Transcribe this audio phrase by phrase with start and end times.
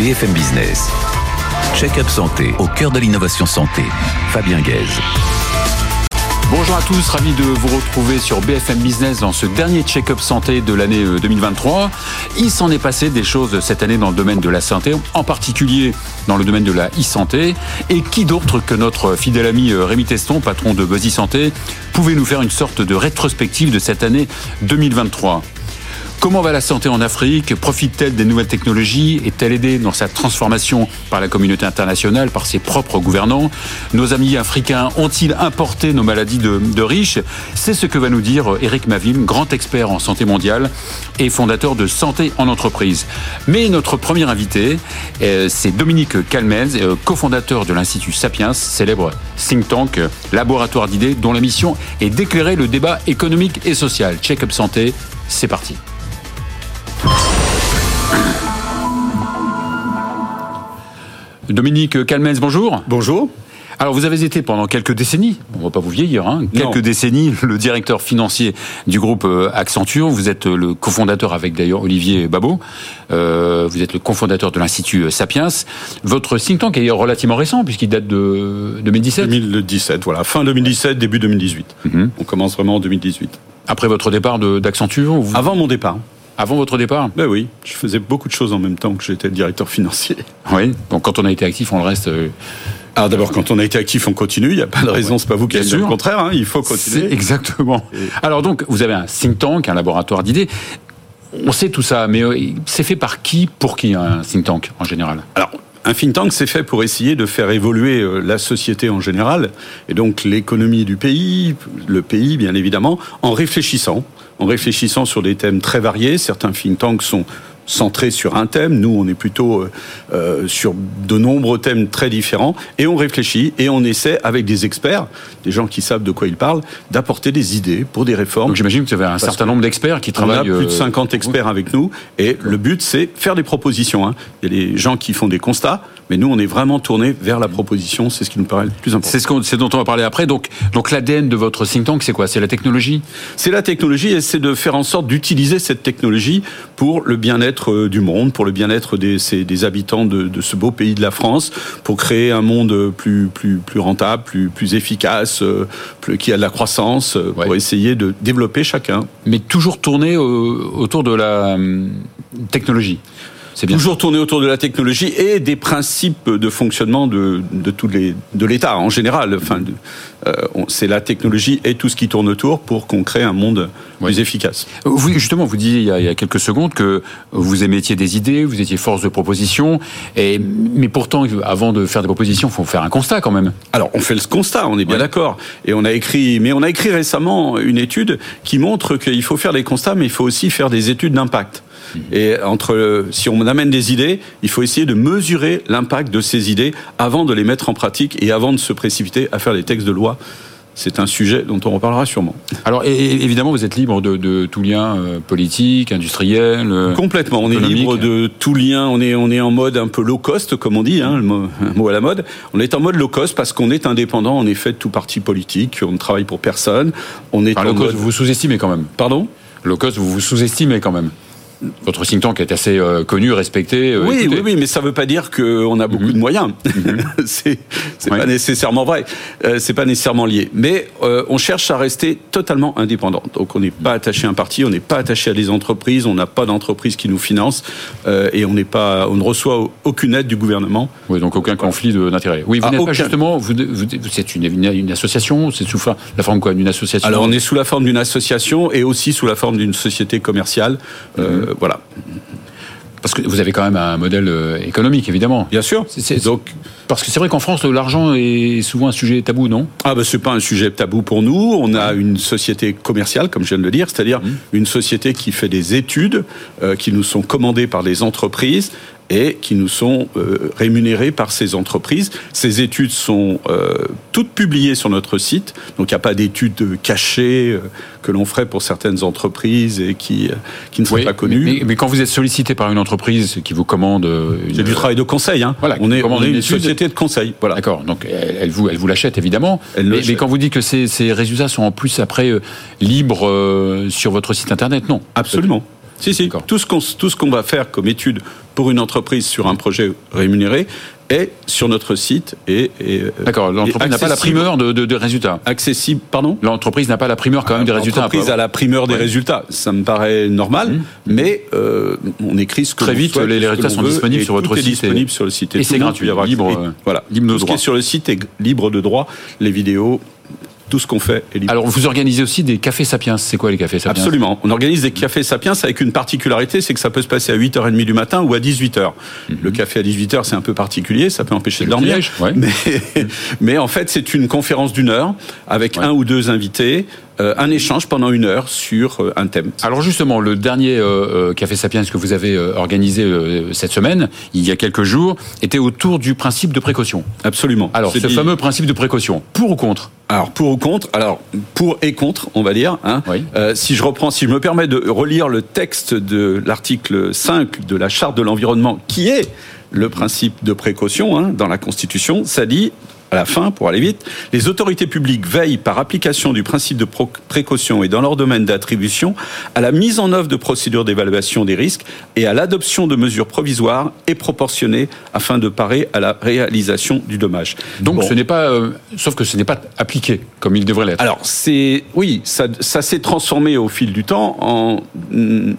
[0.00, 0.88] BFM Business.
[1.76, 3.82] Check-up santé au cœur de l'innovation santé.
[4.30, 4.98] Fabien Guèze.
[6.50, 10.62] Bonjour à tous, ravi de vous retrouver sur BFM Business dans ce dernier check-up santé
[10.62, 11.82] de l'année 2023.
[11.82, 11.88] Euh,
[12.38, 15.22] Il s'en est passé des choses cette année dans le domaine de la santé, en
[15.22, 15.92] particulier
[16.28, 17.54] dans le domaine de la e-santé.
[17.90, 21.52] Et qui d'autre que notre fidèle ami euh, Rémi Teston, patron de Buzzy Santé,
[21.92, 24.28] pouvait nous faire une sorte de rétrospective de cette année
[24.62, 25.42] 2023
[26.20, 30.86] Comment va la santé en Afrique Profite-t-elle des nouvelles technologies Est-elle aidée dans sa transformation
[31.08, 33.50] par la communauté internationale, par ses propres gouvernants
[33.94, 37.20] Nos amis africains ont-ils importé nos maladies de, riches
[37.54, 40.68] C'est ce que va nous dire Eric Mavim, grand expert en santé mondiale
[41.18, 43.06] et fondateur de Santé en entreprise.
[43.48, 44.78] Mais notre premier invité,
[45.22, 49.98] euh, c'est Dominique Calmez, euh, cofondateur de l'Institut Sapiens, célèbre think tank,
[50.34, 54.18] laboratoire d'idées dont la mission est d'éclairer le débat économique et social.
[54.20, 54.92] Check-up santé,
[55.28, 55.76] c'est parti.
[61.54, 62.82] Dominique Calmez, bonjour.
[62.88, 63.28] Bonjour.
[63.78, 66.76] Alors vous avez été pendant quelques décennies, on ne va pas vous vieillir, hein, quelques
[66.76, 66.82] Non.
[66.82, 68.54] décennies, le directeur financier
[68.86, 70.08] du groupe euh, Accenture.
[70.08, 72.60] Vous êtes euh, le cofondateur avec d'ailleurs Olivier Babot.
[73.10, 75.48] Euh, vous êtes le cofondateur de l'Institut Sapiens.
[76.04, 79.30] Votre think tank est relativement récent puisqu'il date de 2017.
[79.30, 80.24] 2017, voilà.
[80.24, 81.74] Fin 2017, début 2018.
[81.86, 82.10] Mhm.
[82.18, 83.30] On commence vraiment en 2018.
[83.66, 85.96] Après votre départ d'Accenture, vous- Avant mon départ.
[86.40, 89.28] Avant votre départ Ben oui, je faisais beaucoup de choses en même temps que j'étais
[89.28, 90.16] directeur financier.
[90.52, 90.72] Oui.
[90.88, 92.08] Donc quand on a été actif, on le reste.
[92.08, 92.28] euh,
[92.96, 94.48] Alors d'abord, quand on a été actif, on continue.
[94.50, 95.78] Il n'y a pas de raison, c'est pas vous qui sûr.
[95.78, 96.18] le contraire.
[96.18, 97.12] hein, il faut continuer.
[97.12, 97.84] exactement.
[98.22, 100.48] Alors donc, vous avez un think tank, un laboratoire d'idées.
[101.44, 104.72] On sait tout ça, mais euh, c'est fait par qui, pour qui un think tank
[104.80, 105.22] en général?
[105.34, 105.50] Alors,
[105.84, 109.50] un think tank, c'est fait pour essayer de faire évoluer euh, la société en général,
[109.88, 111.54] et donc l'économie du pays,
[111.86, 114.04] le pays, bien évidemment, en réfléchissant,
[114.40, 116.18] en réfléchissant sur des thèmes très variés.
[116.18, 117.24] Certains think tanks sont
[117.66, 119.70] centrés sur un thème, nous on est plutôt euh,
[120.12, 120.74] euh, sur
[121.06, 125.06] de nombreux thèmes très différents, et on réfléchit et on essaie avec des experts,
[125.44, 128.48] des gens qui savent de quoi ils parlent, d'apporter des idées pour des réformes.
[128.48, 130.46] Donc j'imagine que vous avez un certain nombre d'experts qui On a travaillent.
[130.48, 134.04] plus de euh, 50 experts avec nous et le but c'est faire des propositions.
[134.04, 134.16] hein.
[134.42, 137.14] Il y a des gens qui font des constats, mais nous on est vraiment tourné
[137.18, 139.08] vers la proposition, c'est ce qui nous paraît le plus important.
[139.10, 140.26] C'est ce, qu'on- c'est dont on va parler après.
[140.26, 142.26] Donc, donc l'ADN de votre think tank, c'est quoi?
[142.26, 143.00] C'est la technologie?
[143.36, 146.42] C'est la technologie et c'est de faire en sorte d'utiliser cette technologie
[146.76, 150.56] pour le bien-être euh, du monde, pour le bien-être des, des habitants de, de ce
[150.56, 151.52] beau pays de la France,
[151.84, 155.66] pour créer un monde plus, plus, plus rentable, plus, plus efficace, euh,
[156.00, 159.04] plus- qui a de la croissance, euh, pour essayer de développer chacun.
[159.26, 161.56] mais toujours tourné au- autour de la
[162.50, 162.98] technologie.
[163.60, 163.76] C'est bien.
[163.76, 168.14] Toujours tourner autour de la technologie et des principes de fonctionnement de, de tous les
[168.32, 169.34] de l'État en général.
[169.36, 169.60] Enfin,
[170.26, 170.32] euh,
[170.68, 173.68] c'est la technologie et tout ce qui tourne autour pour qu'on crée un monde
[174.00, 174.12] Oui.
[174.12, 174.66] plus efficace.
[174.86, 177.96] Vous, justement, vous disiez il y, a, il y a quelques secondes que vous émettiez
[177.96, 179.78] des idées, vous étiez force de proposition,
[180.16, 183.52] et, mais pourtant, avant de faire des propositions, il faut faire un constat quand même.
[183.74, 185.00] Alors, on fait le constat, on est bien Ouais.
[185.02, 185.36] d'accord.
[185.66, 189.36] Et on a écrit, mais on a écrit récemment une étude qui montre qu'il faut
[189.36, 191.62] faire des constats, mais il faut aussi faire des études d'impact.
[192.12, 196.50] Et entre, si on amène des idées, il faut essayer de mesurer l'impact de ces
[196.50, 199.62] idées avant de les mettre en pratique et avant de se précipiter à faire les
[199.62, 200.18] textes de loi.
[200.76, 202.34] C'est un sujet dont on reparlera sûrement.
[202.64, 206.68] Alors, et- évidemment, vous êtes libre de, de tout lien euh, politique, industriel.
[206.70, 209.88] euh, Complètement, on est libre de tout lien, on est, on est en mode un
[209.88, 212.24] peu low cost, comme on dit, hein, le mot, un mot à la mode.
[212.54, 215.20] On est en mode low cost parce qu'on est indépendant, en effet, de tout parti
[215.20, 216.92] politique, on ne travaille pour personne.
[217.32, 218.02] On est Enfin, en low cost, mode...
[218.02, 218.84] vous sous-estimez quand même.
[218.96, 219.26] Pardon?
[219.64, 221.10] Low cost, vous vous sous-estimez quand même.
[221.84, 223.92] Votre think tank est assez euh, connu, respecté.
[223.92, 226.52] euh, oui, oui, oui, mais ça ne veut pas dire qu'on a beaucoup de moyens.
[227.26, 227.58] c'est
[227.98, 229.04] c'est pas nécessairement vrai.
[229.44, 230.50] Euh, c'est pas nécessairement lié.
[230.54, 233.22] Mais on cherche à rester totalement indépendant.
[233.34, 236.06] Donc on n'est pas attaché à un parti, on n'est pas attaché à des entreprises,
[236.06, 237.62] on n'a pas d'entreprise qui nous finance
[238.32, 240.88] et on n'est pas, on ne reçoit aucune aide du gouvernement.
[241.08, 242.42] Oui, donc aucun conflit d'intérêt.
[242.46, 245.80] Oui, vous Ah, n'êtes pas justement, vous, vous, c'est une, une, une association, c'est sous
[246.16, 247.06] la forme quoi, d'une association.
[247.06, 250.20] Alors on est sous la forme d'une association et aussi sous la forme d'une société
[250.20, 250.78] commerciale.
[251.16, 251.49] Voilà.
[253.02, 255.48] Parce que vous avez quand même un modèle euh, économique, évidemment.
[255.50, 255.86] Bien sûr.
[256.24, 256.52] Donc
[256.86, 259.66] Parce que c'est vrai qu'en France, l'argent est souvent un sujet tabou, non?
[259.84, 261.54] Ah ben c'est pas un sujet tabou pour nous.
[261.58, 264.20] On a une société commerciale, comme je viens de le dire, c'est-à-dire
[264.52, 266.24] une société qui fait des études
[266.62, 268.72] euh, qui nous sont commandées par des entreprises
[269.10, 272.10] et qui nous sont euh, rémunérées par ces entreprises.
[272.32, 273.74] Ces études sont euh,
[274.12, 277.58] toutes publiées sur notre site, donc il n'y a pas d'études cachées euh,
[278.02, 280.34] que l'on ferait pour certaines entreprises et qui, euh,
[280.70, 281.44] qui ne sont Oui, pas connues.
[281.44, 284.54] Mais, mais quand vous êtes sollicité par une entreprise qui vous commande euh, une...
[284.54, 285.42] C'est du travail de conseil.
[285.42, 285.56] Hein.
[285.60, 287.34] Voilà, on est, on est une société de conseil.
[287.40, 287.56] Voilà.
[287.56, 289.60] D'accord, donc elle, elle vous, elle vous l'achète évidemment.
[289.76, 292.40] Elle mais, mais quand vous dites que ces, ces résultats sont en plus après euh,
[292.80, 295.64] libres euh, sur votre site internet, non Absolument.
[296.00, 296.30] Si, si.
[296.46, 298.20] Tout ce qu'on tout ce qu'on va faire comme étude
[298.54, 300.66] pour une entreprise sur un projet rémunéré
[301.10, 303.52] est sur notre site et, euh, d'accord.
[303.52, 305.40] L'entreprise n'a pas la primeur de, de, résultats.
[305.44, 306.38] Accessible, pardon.
[306.40, 308.02] L'entreprise n'a pas la primeur quand même des résultats.
[308.02, 309.44] L'entreprise a la primeur des résultats.
[309.48, 310.82] Ça me paraît normal, mmh.
[311.06, 313.16] mais euh, on écrit ce que très vite.
[313.16, 314.66] les, résultats sont disponibles sur votre site.
[314.66, 316.72] Disponible sur le site et, c'est gratuit, libre.
[316.84, 317.40] voilà, libre de droit.
[317.40, 319.08] Ce qui est sur le site est libre de droit.
[319.40, 320.00] Les vidéos,
[320.70, 321.52] tout ce qu'on fait est libre.
[321.52, 323.18] Alors, vous organisez aussi des cafés sapiens.
[323.18, 324.40] C'est quoi les cafés sapiens Absolument.
[324.42, 327.36] On organise des cafés sapiens avec une particularité, c'est que ça peut se passer à
[327.36, 328.92] 8h30 du matin ou à 18h.
[329.28, 329.38] Mhm.
[329.42, 331.98] Le café à 18h, c'est un peu particulier, ça peut empêcher de dormir.
[332.34, 332.48] mais,
[333.40, 335.14] mais, en fait, c'est une conférence d'une heure
[335.46, 336.86] avec un ou deux invités
[337.20, 339.50] euh, un échange pendant une heure sur euh, un thème.
[339.62, 343.06] Alors justement, le dernier euh, Café Sapiens que vous avez organisé
[343.52, 347.04] cette semaine, il y a quelques jours, était autour du principe de précaution.
[347.24, 347.70] Absolument.
[347.74, 349.90] Alors ce fameux principe de précaution, pour ou contre?
[350.10, 351.20] Alors pour ou contre, alors
[351.54, 352.78] pour et contre, on va dire.
[352.82, 353.02] Hein.
[353.54, 357.76] si je reprends, si je me permets de relire le texte de l'article 5 de
[357.76, 359.30] la charte de l'environnement, qui est
[359.70, 362.72] le principe de précaution hein, dans la Constitution, ça dit
[363.10, 366.86] à la fin, pour aller vite, les autorités publiques veillent par application du principe de
[367.28, 369.14] précaution et dans leur domaine d'attribution
[369.54, 371.84] à la mise en œuvre de procédures d'évaluation des risques
[372.16, 377.18] et à l'adoption de mesures provisoires et proportionnées afin de parer à la réalisation du
[377.18, 377.56] dommage.
[377.80, 381.00] Donc ce n'est pas, euh, sauf que ce n'est pas appliqué comme il devrait l'être.
[381.00, 385.56] Alors c'est, oui, ça, ça s'est transformé au fil du temps en une,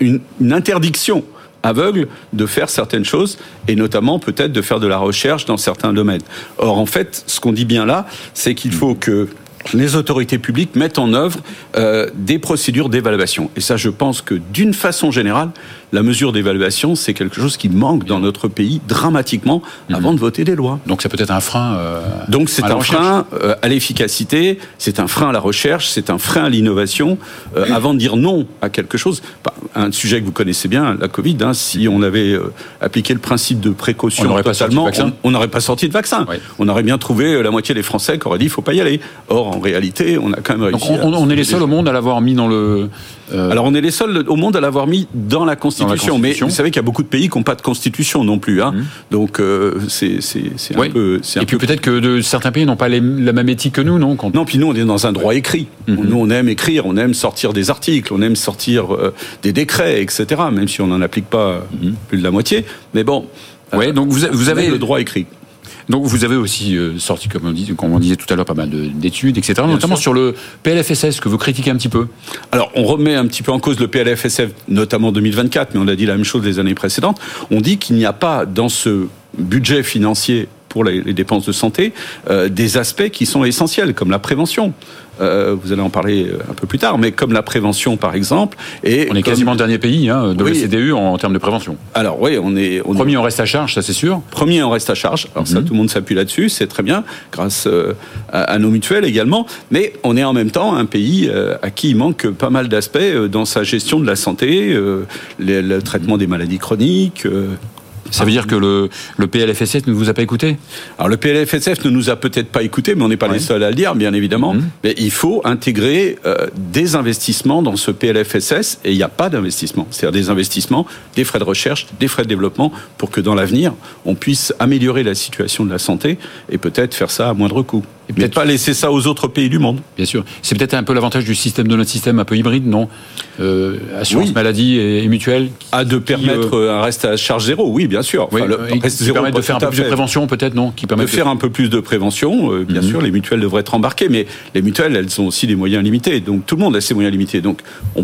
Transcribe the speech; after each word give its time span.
une 0.00 0.52
interdiction 0.52 1.24
aveugle 1.66 2.08
de 2.32 2.46
faire 2.46 2.70
certaines 2.70 3.04
choses 3.04 3.38
et 3.68 3.76
notamment 3.76 4.18
peut-être 4.18 4.52
de 4.52 4.62
faire 4.62 4.80
de 4.80 4.86
la 4.86 4.98
recherche 4.98 5.44
dans 5.44 5.56
certains 5.56 5.92
domaines. 5.92 6.22
Or, 6.58 6.78
en 6.78 6.86
fait, 6.86 7.24
ce 7.26 7.40
qu'on 7.40 7.52
dit 7.52 7.64
bien 7.64 7.84
là, 7.84 8.06
c'est 8.34 8.54
qu'il 8.54 8.72
faut 8.72 8.94
que 8.94 9.28
les 9.74 9.96
autorités 9.96 10.38
publiques 10.38 10.76
mettent 10.76 10.98
en 10.98 11.12
œuvre 11.12 11.40
euh, 11.76 12.08
des 12.14 12.38
procédures 12.38 12.88
d'évaluation. 12.88 13.50
Et 13.56 13.60
ça, 13.60 13.76
je 13.76 13.88
pense 13.88 14.22
que 14.22 14.34
d'une 14.34 14.74
façon 14.74 15.10
générale, 15.10 15.50
la 15.92 16.02
mesure 16.02 16.32
d'évaluation, 16.32 16.94
c'est 16.94 17.14
quelque 17.14 17.36
chose 17.36 17.56
qui 17.56 17.68
manque 17.68 18.04
dans 18.04 18.18
notre 18.18 18.48
pays 18.48 18.80
dramatiquement 18.86 19.62
avant 19.92 20.12
de 20.12 20.18
voter 20.18 20.44
des 20.44 20.56
lois. 20.56 20.80
Donc 20.86 21.02
c'est 21.02 21.08
peut-être 21.08 21.30
un 21.30 21.40
frein. 21.40 21.76
Euh, 21.76 22.00
Donc 22.28 22.48
c'est 22.48 22.64
un 22.64 22.80
frein 22.80 23.26
euh, 23.32 23.54
à 23.62 23.68
l'efficacité, 23.68 24.58
c'est 24.78 25.00
un 25.00 25.06
frein 25.06 25.28
à 25.28 25.32
la 25.32 25.40
recherche, 25.40 25.88
c'est 25.88 26.10
un 26.10 26.18
frein 26.18 26.44
à 26.44 26.48
l'innovation. 26.48 27.18
Euh, 27.56 27.66
avant 27.72 27.94
de 27.94 27.98
dire 27.98 28.16
non 28.16 28.46
à 28.62 28.68
quelque 28.68 28.98
chose, 28.98 29.22
bah, 29.44 29.54
un 29.74 29.92
sujet 29.92 30.20
que 30.20 30.26
vous 30.26 30.32
connaissez 30.32 30.68
bien, 30.68 30.96
la 30.98 31.08
Covid. 31.08 31.36
Hein, 31.40 31.54
si 31.54 31.88
on 31.88 32.02
avait 32.02 32.38
appliqué 32.80 33.14
le 33.14 33.20
principe 33.20 33.60
de 33.60 33.70
précaution 33.70 34.34
on 34.34 34.42
totalement, 34.42 34.88
on 35.24 35.30
n'aurait 35.30 35.48
pas 35.48 35.60
sorti 35.60 35.88
de 35.88 35.92
vaccin. 35.92 36.26
On 36.58 36.68
aurait 36.68 36.82
bien 36.82 36.98
trouvé 36.98 37.42
la 37.42 37.50
moitié 37.50 37.74
des 37.74 37.82
Français 37.82 38.18
qui 38.18 38.26
auraient 38.26 38.38
dit 38.38 38.46
il 38.46 38.50
faut 38.50 38.62
pas 38.62 38.74
y 38.74 38.80
aller. 38.80 39.00
Or 39.28 39.56
en 39.56 39.60
réalité, 39.60 40.18
on 40.18 40.32
a 40.32 40.40
quand 40.40 40.54
même 40.54 40.62
réussi. 40.62 40.88
Donc, 40.88 41.00
on, 41.02 41.30
est 41.30 41.36
les 41.36 41.44
seuls 41.44 41.62
au 41.62 41.66
monde 41.66 41.88
à 41.88 41.92
l'avoir 41.92 42.20
mis 42.20 42.34
dans 42.34 42.48
le. 42.48 42.88
Alors 43.32 43.64
on 43.64 43.74
est 43.74 43.80
les 43.80 43.90
seuls 43.90 44.24
au 44.28 44.36
monde 44.36 44.56
à 44.56 44.60
l'avoir 44.60 44.86
mis 44.86 45.08
dans 45.14 45.44
la 45.44 45.56
Constitution 45.56 46.18
mais 46.18 46.32
vous 46.32 46.50
savez 46.50 46.70
qu'il 46.70 46.76
y 46.76 46.80
a 46.80 46.82
beaucoup 46.82 47.02
de 47.02 47.08
pays 47.08 47.28
qui 47.28 47.36
n'ont 47.36 47.44
pas 47.44 47.54
de 47.54 47.62
constitution 47.62 48.24
non 48.24 48.38
plus. 48.38 48.62
Hein. 48.62 48.72
Mmh. 48.72 48.84
Donc 49.10 49.40
euh, 49.40 49.80
c'est 49.88 50.18
un 50.74 50.88
peu. 50.88 51.20
Et 51.40 51.46
puis 51.46 51.58
peut-être 51.58 51.80
que 51.80 51.98
de, 51.98 52.20
certains 52.20 52.52
pays 52.52 52.66
n'ont 52.66 52.76
pas 52.76 52.88
la 52.88 53.00
même 53.00 53.48
éthique 53.48 53.74
que 53.74 53.80
nous, 53.80 53.98
non 53.98 54.16
Non, 54.34 54.44
puis 54.44 54.58
nous 54.58 54.68
on 54.68 54.74
est 54.74 54.84
dans 54.84 55.06
un 55.06 55.12
droit 55.12 55.34
écrit. 55.34 55.68
Mmh. 55.86 55.94
Nous 55.94 56.18
on 56.18 56.30
aime 56.30 56.48
écrire, 56.48 56.86
on 56.86 56.96
aime 56.96 57.14
sortir 57.14 57.52
des 57.52 57.70
articles, 57.70 58.12
on 58.12 58.22
aime 58.22 58.36
sortir 58.36 58.94
euh, 58.94 59.14
des 59.42 59.52
décrets, 59.52 60.02
etc. 60.02 60.26
Même 60.52 60.68
si 60.68 60.80
on 60.80 60.86
n'en 60.86 61.00
applique 61.00 61.26
pas 61.26 61.66
mmh. 61.72 61.90
plus 62.08 62.18
de 62.18 62.24
la 62.24 62.30
moitié. 62.30 62.64
Mais 62.94 63.04
bon. 63.04 63.26
Ouais, 63.72 63.92
donc 63.92 64.08
vous, 64.08 64.20
vous 64.30 64.48
avez 64.48 64.68
le 64.68 64.78
droit 64.78 65.00
écrit. 65.00 65.26
Donc 65.88 66.04
vous 66.04 66.24
avez 66.24 66.36
aussi 66.36 66.76
euh, 66.76 66.98
sorti, 66.98 67.28
comme 67.28 67.46
on, 67.46 67.52
dit, 67.52 67.72
comme 67.76 67.92
on, 67.92 67.98
disait 67.98 68.16
tout 68.16 68.26
à 68.32 68.36
l'heure, 68.36 68.44
pas 68.44 68.54
mal 68.54 68.70
d'études, 68.70 69.38
etc., 69.38 69.62
notamment 69.66 69.96
sur 69.96 70.12
le 70.12 70.34
PLFSS, 70.62 71.20
que 71.20 71.28
vous 71.28 71.38
critiquez 71.38 71.70
un 71.70 71.76
petit 71.76 71.88
peu. 71.88 72.08
Alors 72.52 72.70
on 72.74 72.84
remet 72.84 73.14
un 73.14 73.26
petit 73.26 73.42
peu 73.42 73.52
en 73.52 73.60
cause 73.60 73.78
le 73.78 73.88
PLFSS, 73.88 74.48
notamment 74.68 75.12
2024, 75.12 75.74
mais 75.74 75.80
on 75.80 75.88
a 75.88 75.94
dit 75.94 76.06
la 76.06 76.14
même 76.14 76.24
chose 76.24 76.42
des 76.42 76.58
années 76.58 76.74
précédentes. 76.74 77.20
On 77.50 77.60
dit 77.60 77.78
qu'il 77.78 77.96
n'y 77.96 78.06
a 78.06 78.12
pas 78.12 78.46
dans 78.46 78.68
ce 78.68 79.06
budget 79.38 79.82
financier 79.82 80.48
pour 80.68 80.84
les, 80.84 81.14
dépenses 81.14 81.46
de 81.46 81.52
santé 81.52 81.94
euh, 82.28 82.50
des 82.50 82.76
aspects 82.76 83.08
qui 83.08 83.24
sont 83.24 83.44
essentiels, 83.44 83.94
comme 83.94 84.10
la 84.10 84.18
prévention. 84.18 84.74
Euh, 85.20 85.56
vous 85.60 85.72
allez 85.72 85.82
en 85.82 85.90
parler 85.90 86.26
euh, 86.26 86.38
un 86.50 86.54
peu 86.54 86.66
plus 86.66 86.78
tard, 86.78 86.98
mais 86.98 87.12
comme 87.12 87.32
la 87.32 87.42
prévention 87.42 87.96
par 87.96 88.14
exemple. 88.14 88.56
Et 88.84 89.08
on 89.10 89.14
est 89.14 89.22
quasiment 89.22 89.52
le 89.52 89.58
dernier 89.58 89.78
pays 89.78 90.10
hein, 90.10 90.34
de 90.34 90.44
l'OCDE 90.44 90.92
en, 90.92 91.16
termes 91.18 91.32
de 91.32 91.38
prévention. 91.38 91.76
Alors 91.94 92.20
oui, 92.20 92.38
on 92.42 92.56
est... 92.56 92.82
On 92.84 92.94
Premier, 92.94 93.16
on 93.16 93.22
reste 93.22 93.40
à 93.40 93.46
charge, 93.46 93.74
ça 93.74 93.82
c'est 93.82 93.92
sûr. 93.92 94.20
Premier, 94.30 94.62
on 94.62 94.70
reste 94.70 94.90
à 94.90 94.94
charge. 94.94 95.28
Alors 95.34 95.46
ça, 95.46 95.60
mhm. 95.60 95.64
tout 95.66 95.72
le 95.72 95.78
monde 95.78 95.90
s'appuie 95.90 96.14
là-dessus, 96.14 96.48
c'est 96.48 96.66
très 96.66 96.82
bien, 96.82 97.04
grâce 97.32 97.68
à, 98.32 98.58
nos 98.58 98.70
mutuelles 98.70 99.04
également. 99.04 99.46
Mais 99.70 99.92
on 100.02 100.16
est 100.16 100.24
en 100.24 100.32
même 100.32 100.50
temps 100.50 100.74
un 100.74 100.86
pays 100.86 101.30
à 101.62 101.70
qui 101.70 101.90
il 101.90 101.96
manque 101.96 102.28
pas 102.28 102.50
mal 102.50 102.68
d'aspects 102.68 102.98
dans 103.30 103.44
sa 103.44 103.62
gestion 103.62 104.00
de 104.00 104.06
la 104.06 104.16
santé, 104.16 104.76
le 105.38 105.78
traitement 105.80 106.16
des 106.16 106.26
maladies 106.26 106.58
chroniques, 106.58 107.26
ça 108.16 108.24
veut 108.24 108.30
dire 108.30 108.46
que 108.46 108.54
le, 108.54 108.88
le 109.18 109.26
PLFSF 109.26 109.86
ne 109.86 109.92
vous 109.92 110.08
a 110.08 110.14
pas 110.14 110.22
écouté 110.22 110.56
Alors 110.98 111.10
le 111.10 111.18
PLFSF 111.18 111.84
ne 111.84 111.90
nous 111.90 112.08
a 112.08 112.16
peut-être 112.16 112.48
pas 112.48 112.62
écouté, 112.62 112.94
mais 112.94 113.02
on 113.02 113.08
n'est 113.08 113.18
pas 113.18 113.28
les 113.28 113.38
seuls 113.38 113.62
à 113.62 113.68
le 113.68 113.74
dire, 113.74 113.94
bien 113.94 114.14
évidemment. 114.14 114.54
Mhm. 114.54 114.68
Mais 114.84 114.94
il 114.96 115.10
faut 115.10 115.42
intégrer 115.44 116.18
euh, 116.24 116.46
des 116.56 116.96
investissements 116.96 117.62
dans 117.62 117.76
ce 117.76 117.90
PLFSS, 117.90 118.78
et 118.84 118.92
il 118.92 118.96
n'y 118.96 119.02
a 119.02 119.10
pas 119.10 119.28
d'investissement. 119.28 119.86
C'est-à-dire 119.90 120.18
des 120.18 120.30
investissements, 120.30 120.86
des 121.14 121.24
frais 121.24 121.38
de 121.38 121.44
recherche, 121.44 121.88
des 122.00 122.08
frais 122.08 122.22
de 122.22 122.28
développement, 122.28 122.72
pour 122.96 123.10
que 123.10 123.20
dans 123.20 123.34
l'avenir, 123.34 123.74
on 124.06 124.14
puisse 124.14 124.54
améliorer 124.58 125.02
la 125.02 125.14
situation 125.14 125.66
de 125.66 125.70
la 125.70 125.78
santé 125.78 126.16
et 126.50 126.56
peut-être 126.56 126.94
faire 126.94 127.10
ça 127.10 127.28
à 127.28 127.34
moindre 127.34 127.62
coût. 127.62 127.84
Et 128.08 128.12
peut-être 128.12 128.34
pas 128.34 128.44
laisser 128.44 128.74
ça 128.74 128.92
aux 128.92 129.06
autres 129.06 129.26
pays 129.28 129.48
du 129.48 129.58
monde. 129.58 129.80
Bien 129.96 130.06
sûr. 130.06 130.24
C'est 130.42 130.56
peut-être 130.56 130.74
un 130.74 130.82
peu 130.82 130.92
l'avantage 130.92 131.24
du 131.24 131.34
système 131.34 131.66
de 131.66 131.76
notre 131.76 131.90
système 131.90 132.18
un 132.18 132.24
peu 132.24 132.36
hybride, 132.36 132.66
non? 132.66 132.88
Euh, 133.40 133.78
Assurance 134.00 134.32
maladie 134.32 134.78
et, 134.78 135.06
mutuelle. 135.08 135.48
À 135.72 135.84
de 135.84 135.98
permettre 135.98 136.56
euh, 136.56 136.78
un 136.78 136.82
reste 136.82 137.04
à 137.04 137.16
charge 137.16 137.46
zéro, 137.46 137.68
oui, 137.70 137.88
bien 137.88 138.02
sûr. 138.02 138.28
Enfin, 138.30 138.46
le, 138.46 138.56
de 138.56 139.40
faire 139.40 139.56
un 139.56 139.60
peu 139.60 139.70
plus 139.70 139.82
de 139.82 139.86
prévention, 139.86 140.26
peut-être, 140.26 140.54
non? 140.54 140.70
Qui 140.70 140.86
permet 140.86 141.04
de, 141.04 141.08
faire 141.08 141.28
un 141.28 141.36
peu 141.36 141.50
plus 141.50 141.68
de 141.68 141.80
prévention, 141.80 142.52
euh, 142.52 142.64
bien 142.64 142.80
mhm. 142.80 142.88
sûr. 142.88 143.02
Les 143.02 143.10
mutuelles 143.10 143.40
devraient 143.40 143.60
être 143.60 143.74
embarquées, 143.74 144.08
mais 144.08 144.26
les 144.54 144.62
mutuelles, 144.62 144.94
elles 144.94 145.20
ont 145.20 145.26
aussi 145.26 145.46
des 145.46 145.56
moyens 145.56 145.82
limités. 145.82 146.20
Donc 146.20 146.46
tout 146.46 146.56
le 146.56 146.62
monde 146.62 146.76
a 146.76 146.80
ses 146.80 146.94
moyens 146.94 147.12
limités. 147.12 147.40
Donc 147.40 147.60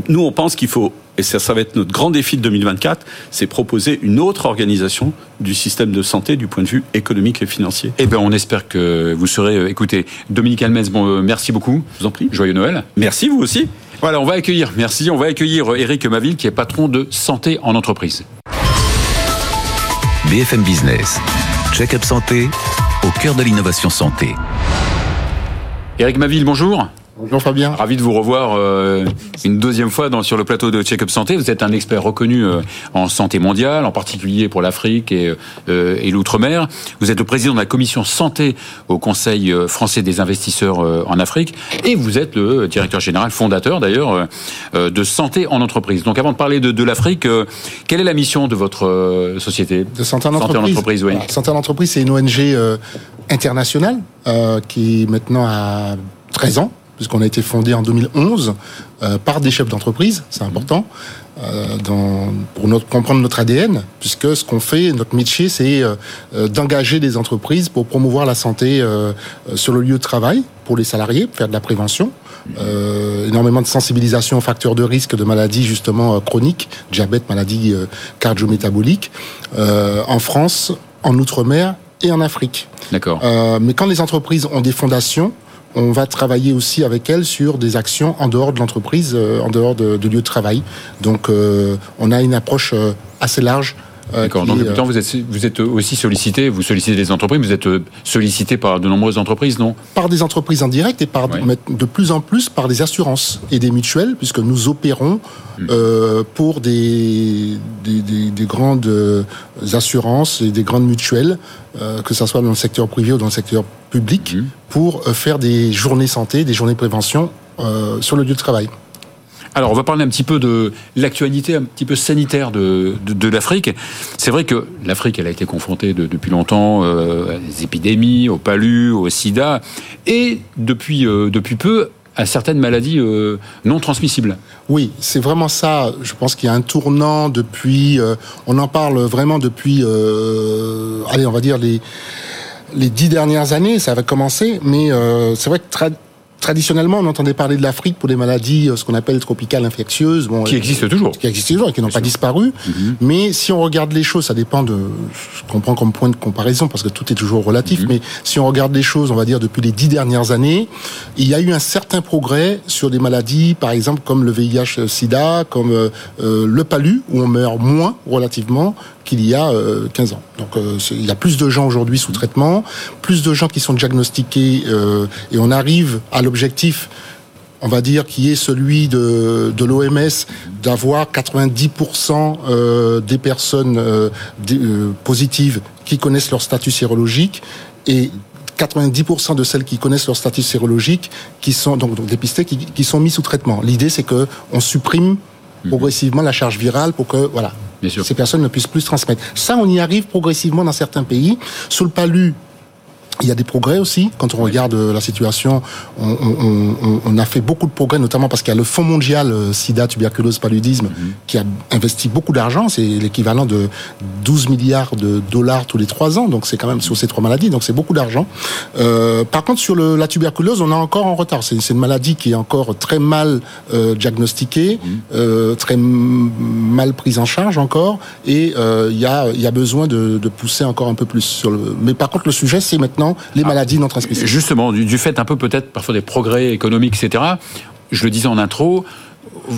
nous, 0.08 0.20
on 0.20 0.32
pense 0.32 0.56
qu'il 0.56 0.68
faut 0.68 0.92
et 1.18 1.22
ça, 1.22 1.38
ça 1.38 1.54
va 1.54 1.60
être 1.60 1.76
notre 1.76 1.92
grand 1.92 2.10
défi 2.10 2.36
de 2.36 2.42
2024, 2.42 3.06
c'est 3.30 3.46
proposer 3.46 3.98
une 4.02 4.18
autre 4.18 4.46
organisation 4.46 5.12
du 5.40 5.54
système 5.54 5.92
de 5.92 6.02
santé 6.02 6.36
du 6.36 6.46
point 6.46 6.62
de 6.62 6.68
vue 6.68 6.84
économique 6.94 7.42
et 7.42 7.46
financier. 7.46 7.92
Eh 7.98 8.06
bien, 8.06 8.18
on 8.18 8.32
espère 8.32 8.68
que 8.68 9.14
vous 9.16 9.26
serez 9.26 9.56
euh, 9.56 9.68
écouté. 9.68 10.06
Dominique 10.30 10.62
Almez, 10.62 10.84
bon, 10.90 11.06
euh, 11.06 11.22
merci 11.22 11.52
beaucoup. 11.52 11.82
Je 11.94 12.00
vous 12.00 12.06
en 12.06 12.10
prie. 12.10 12.28
Joyeux 12.32 12.52
Noël. 12.54 12.84
Merci, 12.96 13.28
vous 13.28 13.40
aussi. 13.40 13.68
Voilà, 14.00 14.20
on 14.20 14.24
va 14.24 14.34
accueillir, 14.34 14.72
merci, 14.76 15.10
on 15.10 15.16
va 15.16 15.26
accueillir 15.26 15.76
Eric 15.76 16.06
Maville, 16.06 16.36
qui 16.36 16.46
est 16.48 16.50
patron 16.50 16.88
de 16.88 17.06
Santé 17.10 17.58
en 17.62 17.76
entreprise. 17.76 18.24
BFM 20.28 20.62
Business, 20.62 21.20
check-up 21.72 22.04
santé, 22.04 22.48
au 23.04 23.20
cœur 23.20 23.34
de 23.34 23.42
l'innovation 23.42 23.90
santé. 23.90 24.34
Eric 25.98 26.16
Maville, 26.16 26.44
bonjour. 26.44 26.88
Bonjour 27.18 27.42
Fabien. 27.42 27.74
Ravi 27.74 27.98
de 27.98 28.02
vous 28.02 28.14
revoir 28.14 28.54
euh, 28.56 29.04
une 29.44 29.58
deuxième 29.58 29.90
fois 29.90 30.08
dans, 30.08 30.22
sur 30.22 30.38
le 30.38 30.44
plateau 30.44 30.70
de 30.70 30.82
Check-up 30.82 31.10
Santé. 31.10 31.36
Vous 31.36 31.50
êtes 31.50 31.62
un 31.62 31.70
expert 31.70 32.02
reconnu 32.02 32.42
euh, 32.42 32.62
en 32.94 33.06
santé 33.08 33.38
mondiale, 33.38 33.84
en 33.84 33.92
particulier 33.92 34.48
pour 34.48 34.62
l'Afrique 34.62 35.12
et, 35.12 35.34
euh, 35.68 35.98
et 36.00 36.10
l'outre-mer. 36.10 36.68
Vous 37.00 37.10
êtes 37.10 37.18
le 37.18 37.26
président 37.26 37.52
de 37.52 37.58
la 37.58 37.66
commission 37.66 38.02
santé 38.02 38.56
au 38.88 38.98
Conseil 38.98 39.54
français 39.68 40.00
des 40.00 40.20
investisseurs 40.20 40.78
en 40.78 41.18
Afrique 41.18 41.54
et 41.84 41.96
vous 41.96 42.16
êtes 42.16 42.34
le 42.34 42.66
directeur 42.66 43.00
général, 43.00 43.30
fondateur 43.30 43.78
d'ailleurs, 43.78 44.28
de 44.74 45.04
santé 45.04 45.46
en 45.46 45.60
entreprise. 45.60 46.04
Donc 46.04 46.18
avant 46.18 46.32
de 46.32 46.36
parler 46.36 46.60
de, 46.60 46.72
de 46.72 46.84
l'Afrique, 46.84 47.26
quelle 47.88 48.00
est 48.00 48.04
la 48.04 48.14
mission 48.14 48.48
de 48.48 48.54
votre 48.54 49.36
société? 49.38 49.84
De 49.84 50.04
santé 50.04 50.28
en 50.28 50.32
santé 50.32 50.44
entreprise. 50.44 50.64
En 50.64 50.78
entreprise 50.78 51.04
oui. 51.04 51.14
Santé 51.28 51.50
en 51.50 51.56
entreprise, 51.56 51.90
c'est 51.90 52.02
une 52.02 52.10
ONG 52.10 52.40
internationale 53.28 53.98
qui 54.68 55.06
maintenant 55.08 55.46
a 55.46 55.96
13 56.32 56.58
ans 56.58 56.72
puisqu'on 56.96 57.22
a 57.22 57.26
été 57.26 57.42
fondé 57.42 57.74
en 57.74 57.82
2011 57.82 58.54
euh, 59.02 59.18
par 59.18 59.40
des 59.40 59.50
chefs 59.50 59.68
d'entreprise, 59.68 60.24
c'est 60.30 60.42
important. 60.42 60.86
dans, 61.84 62.28
pour 62.54 62.68
notre, 62.68 62.86
comprendre 62.86 63.20
notre 63.20 63.40
ADN, 63.40 63.82
puisque 64.00 64.36
ce 64.36 64.44
qu'on 64.44 64.60
fait, 64.60 64.92
notre 64.92 65.16
métier, 65.16 65.48
c'est 65.48 65.82
d'engager 66.32 67.00
des 67.00 67.16
entreprises 67.16 67.68
pour 67.70 67.86
promouvoir 67.86 68.26
la 68.26 68.34
santé 68.34 68.84
sur 69.54 69.72
le 69.72 69.80
lieu 69.80 69.94
de 69.94 70.02
travail 70.02 70.44
pour 70.66 70.76
les 70.76 70.84
salariés, 70.84 71.26
pour 71.26 71.36
faire 71.36 71.48
de 71.48 71.52
la 71.54 71.60
prévention. 71.60 72.10
énormément 73.26 73.62
de 73.62 73.66
sensibilisation 73.66 74.36
aux 74.38 74.42
facteurs 74.42 74.74
de 74.74 74.84
risque 74.84 75.16
de 75.16 75.24
maladies 75.24 75.64
justement 75.64 76.20
chroniques, 76.20 76.68
diabète, 76.92 77.28
maladies 77.30 77.74
cardio-métaboliques, 78.20 79.10
en 79.58 80.18
France, 80.18 80.72
en 81.02 81.18
Outre-mer 81.18 81.74
et 82.02 82.12
en 82.12 82.20
Afrique. 82.20 82.68
D'accord. 82.92 83.20
mais 83.60 83.72
quand 83.72 83.86
les 83.86 84.00
entreprises 84.00 84.46
ont 84.52 84.60
des 84.60 84.72
fondations, 84.72 85.32
on 85.74 85.92
va 85.92 86.06
travailler 86.06 86.52
aussi 86.52 86.84
avec 86.84 87.08
elles 87.08 87.24
sur 87.24 87.58
des 87.58 87.76
actions 87.76 88.14
en 88.18 88.28
dehors 88.28 88.52
de 88.52 88.58
l'entreprise, 88.58 89.12
euh, 89.14 89.40
en 89.40 89.50
dehors 89.50 89.74
de, 89.74 89.96
de, 89.96 90.08
lieu 90.08 90.20
de 90.20 90.20
travail. 90.20 90.62
Donc, 91.00 91.28
euh, 91.28 91.76
on 91.98 92.10
a 92.10 92.22
une 92.22 92.34
approche 92.34 92.72
euh, 92.74 92.92
assez 93.20 93.40
large 93.40 93.76
D'accord. 94.12 94.46
Donc, 94.46 94.74
temps, 94.74 94.84
vous 94.84 94.98
êtes, 94.98 95.16
vous 95.28 95.46
êtes 95.46 95.60
aussi 95.60 95.96
sollicité, 95.96 96.48
vous 96.48 96.62
sollicitez 96.62 96.96
des 96.96 97.10
entreprises, 97.10 97.40
vous 97.40 97.52
êtes 97.52 97.66
euh, 97.66 97.82
sollicité 98.04 98.56
par 98.56 98.80
de 98.80 98.88
nombreuses 98.88 99.18
entreprises, 99.18 99.58
non? 99.58 99.74
Par 99.94 100.08
des 100.08 100.22
entreprises 100.22 100.62
indirectes 100.62 101.02
et 101.02 101.06
par 101.06 101.28
de 101.28 101.84
plus 101.84 102.10
en 102.10 102.20
plus 102.20 102.48
par 102.48 102.68
des 102.68 102.82
assurances 102.82 103.40
et 103.50 103.58
des 103.58 103.70
mutuelles, 103.70 104.14
puisque 104.16 104.38
nous 104.38 104.68
opérons 104.68 105.20
hmm. 105.58 105.66
euh, 105.70 106.22
pour 106.34 106.60
des, 106.60 107.56
des, 107.84 108.30
des, 108.30 108.46
grandes 108.46 108.90
assurances 109.72 110.42
et 110.42 110.50
des 110.50 110.62
grandes 110.62 110.86
mutuelles, 110.86 111.38
que 112.04 112.14
ce 112.14 112.26
soit 112.26 112.42
dans 112.42 112.50
le 112.50 112.54
secteur 112.54 112.88
privé 112.88 113.12
ou 113.12 113.18
dans 113.18 113.26
le 113.26 113.30
secteur 113.30 113.64
public, 113.90 114.34
hmm. 114.34 114.44
pour 114.68 115.04
faire 115.04 115.38
des 115.38 115.72
journées 115.72 116.06
santé, 116.06 116.44
des 116.44 116.54
journées 116.54 116.74
prévention 116.74 117.30
sur 118.00 118.16
le 118.16 118.24
lieu 118.24 118.34
de 118.34 118.38
travail. 118.38 118.68
Alors, 119.54 119.70
on 119.70 119.74
va 119.74 119.84
parler 119.84 120.02
un 120.04 120.08
petit 120.08 120.22
peu 120.22 120.38
de 120.38 120.72
l'actualité 120.96 121.56
un 121.56 121.62
petit 121.62 121.84
peu 121.84 121.94
sanitaire 121.94 122.50
de, 122.50 122.94
de, 123.04 123.28
l'Afrique. 123.28 123.70
C'est 124.16 124.30
vrai 124.30 124.44
que 124.44 124.66
l'Afrique, 124.84 125.18
elle 125.18 125.26
a 125.26 125.30
été 125.30 125.44
confrontée 125.44 125.92
depuis 125.92 126.30
longtemps 126.30 126.82
euh, 126.84 127.36
à 127.36 127.38
des 127.38 127.62
épidémies, 127.62 128.30
au 128.30 128.38
palu, 128.38 128.92
au 128.92 129.10
sida, 129.10 129.60
et 130.06 130.40
depuis, 130.56 131.06
euh, 131.06 131.28
depuis 131.28 131.56
peu 131.56 131.90
à 132.16 132.24
certaines 132.24 132.58
maladies 132.58 132.98
euh, 132.98 133.38
non 133.66 133.78
transmissibles. 133.78 134.38
Oui, 134.70 134.90
c'est 135.00 135.20
vraiment 135.20 135.48
ça. 135.48 135.92
Je 136.02 136.14
pense 136.14 136.34
qu'il 136.34 136.46
y 136.46 136.50
a 136.50 136.54
un 136.54 136.62
tournant 136.62 137.28
depuis. 137.28 138.00
on 138.46 138.58
en 138.58 138.68
parle 138.68 139.00
vraiment 139.00 139.38
depuis. 139.38 139.82
allez, 141.10 141.26
on 141.26 141.32
va 141.32 141.40
dire 141.40 141.58
les 141.58 141.80
les 142.74 142.88
dix 142.88 143.10
dernières 143.10 143.52
années. 143.52 143.78
Ça 143.78 143.94
va 143.94 144.02
commencer, 144.02 144.60
mais 144.62 144.88
c'est 145.36 145.50
vrai 145.50 145.58
que 145.58 145.64
traditionnellement, 146.42 146.98
on 146.98 147.06
entendait 147.06 147.32
parler 147.32 147.56
de 147.56 147.62
l'Afrique 147.62 147.96
pour 147.98 148.08
des 148.08 148.16
maladies, 148.16 148.68
euh, 148.68 148.76
ce 148.76 148.84
qu'on 148.84 148.94
appelle 148.94 149.18
tropicales 149.20 149.64
infectieuses. 149.64 150.28
Bon, 150.28 150.44
qui 150.44 150.56
existent 150.56 150.88
toujours. 150.88 151.12
Qui 151.12 151.26
existent 151.26 151.54
toujours 151.54 151.70
et 151.70 151.72
qui 151.72 151.80
n'ont 151.80 151.88
pas 151.88 152.02
disparu. 152.02 152.52
Mhm. 152.66 152.96
Mais 153.00 153.32
si 153.32 153.52
on 153.52 153.60
regarde 153.60 153.92
les 153.92 154.02
choses, 154.02 154.26
ça 154.26 154.34
dépend 154.34 154.62
de 154.62 154.76
ce 155.14 155.50
qu'on 155.50 155.60
prend 155.60 155.74
comme 155.74 155.92
point 155.92 156.10
de 156.10 156.16
comparaison, 156.16 156.68
parce 156.68 156.82
que 156.82 156.88
tout 156.90 157.10
est 157.10 157.14
toujours 157.14 157.44
relatif. 157.44 157.80
Mhm. 157.80 157.86
Mais 157.88 158.00
si 158.24 158.38
on 158.38 158.46
regarde 158.46 158.74
les 158.74 158.82
choses, 158.82 159.10
on 159.10 159.14
va 159.14 159.24
dire 159.24 159.40
depuis 159.40 159.62
les 159.62 159.72
dix 159.72 159.88
dernières 159.88 160.32
années, 160.32 160.68
il 161.16 161.28
y 161.28 161.34
a 161.34 161.40
eu 161.40 161.52
un 161.52 161.58
certain 161.58 162.02
progrès 162.02 162.60
sur 162.66 162.90
des 162.90 162.98
maladies, 162.98 163.54
par 163.54 163.70
exemple 163.70 164.02
comme 164.04 164.24
le 164.24 164.32
VIH-Sida, 164.32 165.44
comme 165.48 165.70
euh, 165.70 165.88
euh, 166.20 166.44
le 166.46 166.64
palu, 166.64 167.02
où 167.10 167.22
on 167.22 167.28
meurt 167.28 167.58
moins 167.60 167.96
relativement 168.10 168.74
qu'il 169.04 169.24
y 169.24 169.34
a 169.34 169.50
15 169.92 170.12
ans. 170.12 170.22
Donc 170.38 170.50
il 170.92 171.04
y 171.04 171.10
a 171.10 171.16
plus 171.16 171.36
de 171.36 171.50
gens 171.50 171.66
aujourd'hui 171.66 171.98
sous 171.98 172.12
traitement, 172.12 172.62
plus 173.02 173.22
de 173.22 173.34
gens 173.34 173.48
qui 173.48 173.58
sont 173.58 173.74
diagnostiqués 173.74 174.62
et 175.32 175.38
on 175.38 175.50
arrive 175.50 175.98
à 176.12 176.22
l'objectif 176.32 176.88
on 177.64 177.68
va 177.68 177.80
dire, 177.80 178.04
qui 178.04 178.28
est 178.28 178.34
celui 178.34 178.88
de, 178.88 179.54
de 179.56 179.64
l'OMS, 179.64 180.10
d'avoir 180.64 181.06
90% 181.12 182.38
euh, 182.48 183.00
des 183.00 183.18
personnes 183.18 183.78
euh, 183.78 184.10
euh, 184.50 184.90
positives 185.04 185.60
qui 185.84 185.96
connaissent 185.96 186.32
leur 186.32 186.42
statut 186.42 186.72
sérologique 186.72 187.40
et 187.86 188.10
90% 188.58 189.36
de 189.36 189.44
celles 189.44 189.62
qui 189.62 189.78
connaissent 189.78 190.08
leur 190.08 190.16
statut 190.16 190.42
sérologique, 190.42 191.12
qui 191.40 191.52
sont 191.52 191.76
donc, 191.76 192.04
dépistées, 192.04 192.44
qui, 192.44 192.82
sont 192.82 192.98
mis 192.98 193.10
sous 193.10 193.22
traitement. 193.22 193.60
L'idée, 193.62 193.90
c'est 193.90 194.02
que 194.02 194.26
on 194.52 194.58
supprime 194.58 195.10
mhm. 195.64 195.70
progressivement 195.70 196.22
la 196.22 196.32
charge 196.32 196.58
virale 196.58 196.92
pour 196.92 197.06
que 197.06 197.16
voilà 197.16 197.52
ces 198.04 198.14
personnes 198.14 198.42
ne 198.42 198.48
puissent 198.48 198.66
plus 198.66 198.84
transmettre. 198.84 199.22
Ça, 199.36 199.56
on 199.56 199.68
y 199.68 199.78
arrive 199.78 200.06
progressivement 200.06 200.64
dans 200.64 200.72
certains 200.72 201.04
pays. 201.04 201.38
Sous 201.68 201.84
le 201.84 201.90
palu, 201.90 202.34
il 203.22 203.28
y 203.28 203.30
a 203.30 203.34
des 203.34 203.44
progrès 203.44 203.78
aussi. 203.78 204.10
Quand 204.18 204.34
on 204.34 204.38
regarde 204.38 204.74
euh, 204.74 204.92
la 204.92 205.00
situation, 205.00 205.62
on, 205.98 207.18
a 207.18 207.24
fait 207.24 207.40
beaucoup 207.40 207.66
de 207.66 207.72
progrès, 207.72 207.98
notamment 207.98 208.28
parce 208.28 208.42
qu'il 208.42 208.50
y 208.50 208.56
a 208.56 208.58
le 208.58 208.64
Fonds 208.64 208.82
mondial 208.82 209.30
euh, 209.30 209.52
SIDA, 209.52 209.86
tuberculose, 209.86 210.38
paludisme, 210.38 210.86
mhm. 210.86 211.12
qui 211.26 211.38
a 211.38 211.44
investi 211.70 212.08
beaucoup 212.08 212.32
d'argent. 212.32 212.68
C'est 212.68 212.82
l'équivalent 212.82 213.46
de 213.46 213.68
12 214.24 214.48
milliards 214.48 214.96
de 214.96 215.22
dollars 215.30 215.66
tous 215.66 215.78
les 215.78 215.86
trois 215.86 216.18
ans. 216.18 216.28
Donc 216.28 216.46
c'est 216.46 216.56
quand 216.56 216.66
même 216.66 216.80
sur 216.80 216.96
ces 216.96 217.06
trois 217.06 217.22
maladies. 217.22 217.50
Donc 217.50 217.62
c'est 217.62 217.72
beaucoup 217.72 217.94
d'argent. 217.94 218.26
Euh, 218.78 219.24
par 219.24 219.44
contre, 219.44 219.60
sur 219.60 219.76
la 219.76 220.08
tuberculose, 220.08 220.60
on 220.60 220.70
est 220.70 220.74
encore 220.74 221.06
en 221.06 221.14
retard. 221.14 221.42
C'est 221.42 221.56
une 221.70 221.78
maladie 221.78 222.16
qui 222.16 222.32
est 222.32 222.34
encore 222.34 222.76
très 222.76 222.98
mal 222.98 223.40
diagnostiquée, 223.72 224.78
mhm. 224.82 225.56
très 225.56 225.76
mal 225.76 226.94
prise 226.94 227.18
en 227.18 227.24
charge 227.24 227.58
encore. 227.58 227.98
Et 228.26 228.54
il 228.56 228.98
y, 228.98 229.06
a, 229.06 229.30
y 229.32 229.46
a 229.46 229.50
besoin 229.50 229.86
de, 229.86 230.18
de, 230.18 230.28
pousser 230.28 230.64
encore 230.64 230.88
un 230.88 230.94
peu 230.94 231.06
plus. 231.06 231.20
Sur 231.22 231.50
le... 231.50 231.76
Mais 231.80 231.94
par 231.94 232.10
contre, 232.10 232.26
le 232.26 232.32
sujet, 232.32 232.60
c'est 232.60 232.78
maintenant 232.78 233.11
les 233.34 233.42
ah, 233.44 233.48
maladies 233.48 233.78
non 233.78 233.88
transmissibles. 233.88 234.28
Justement, 234.28 234.72
du, 234.72 234.98
fait 234.98 235.18
un 235.18 235.24
peu 235.24 235.36
peut-être 235.36 235.72
parfois 235.72 235.94
des 235.94 236.00
progrès 236.00 236.52
économiques, 236.52 236.96
etc. 237.02 237.22
Je 237.90 238.04
le 238.04 238.10
disais 238.10 238.28
en 238.28 238.38
intro, 238.38 238.84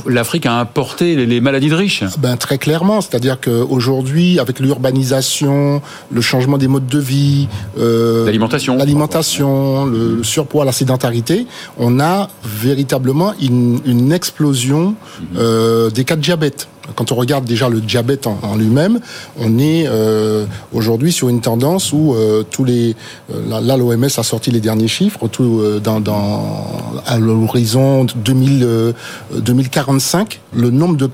l'Afrique 0.07 0.47
a 0.47 0.59
importé 0.59 1.27
les, 1.27 1.41
maladies 1.41 1.69
de 1.69 1.75
riches. 1.75 2.05
Ben, 2.19 2.37
très 2.37 2.59
clairement, 2.59 3.01
c'est-à-dire 3.01 3.41
qu'aujourd'hui, 3.41 4.39
avec 4.39 4.61
l'urbanisation, 4.61 5.83
le 6.11 6.21
changement 6.21 6.59
des 6.59 6.69
modes 6.69 6.87
de 6.87 6.99
vie, 6.99 7.49
euh, 7.79 8.25
l'alimentation, 8.25 8.77
l'alimentation, 8.77 9.87
le, 9.87 10.23
surpoids, 10.23 10.65
la 10.65 10.73
sédentarité, 10.73 11.47
on 11.79 12.01
a 12.01 12.29
véritablement 12.45 13.35
une, 13.41 14.13
explosion 14.13 14.95
mhm. 15.21 15.27
euh, 15.39 15.91
des 15.91 16.05
cas 16.05 16.17
de 16.17 16.21
diabète. 16.21 16.69
Quand 16.95 17.13
on 17.13 17.15
regarde 17.15 17.45
déjà 17.45 17.69
le 17.69 17.81
diabète 17.81 18.27
en, 18.27 18.57
lui-même, 18.57 18.99
on 19.39 19.59
est 19.59 19.87
euh, 19.87 20.47
aujourd'hui 20.73 21.13
sur 21.13 21.29
une 21.29 21.41
tendance 21.41 21.93
où 21.93 22.15
euh, 22.15 22.43
tous 22.43 22.65
les 22.65 22.97
euh, 23.33 23.61
là 23.61 23.77
l'OMS 23.77 24.05
a 24.05 24.23
sorti 24.23 24.51
les 24.51 24.61
derniers 24.61 24.89
chiffres 24.89 25.29
tout 25.29 25.63
dans, 25.83 26.01
dans 26.01 26.67
à 27.07 27.19
l'horizon 27.19 28.05
2045 28.05 30.41
le 30.55 30.71
nombre 30.71 30.97
de 30.97 31.11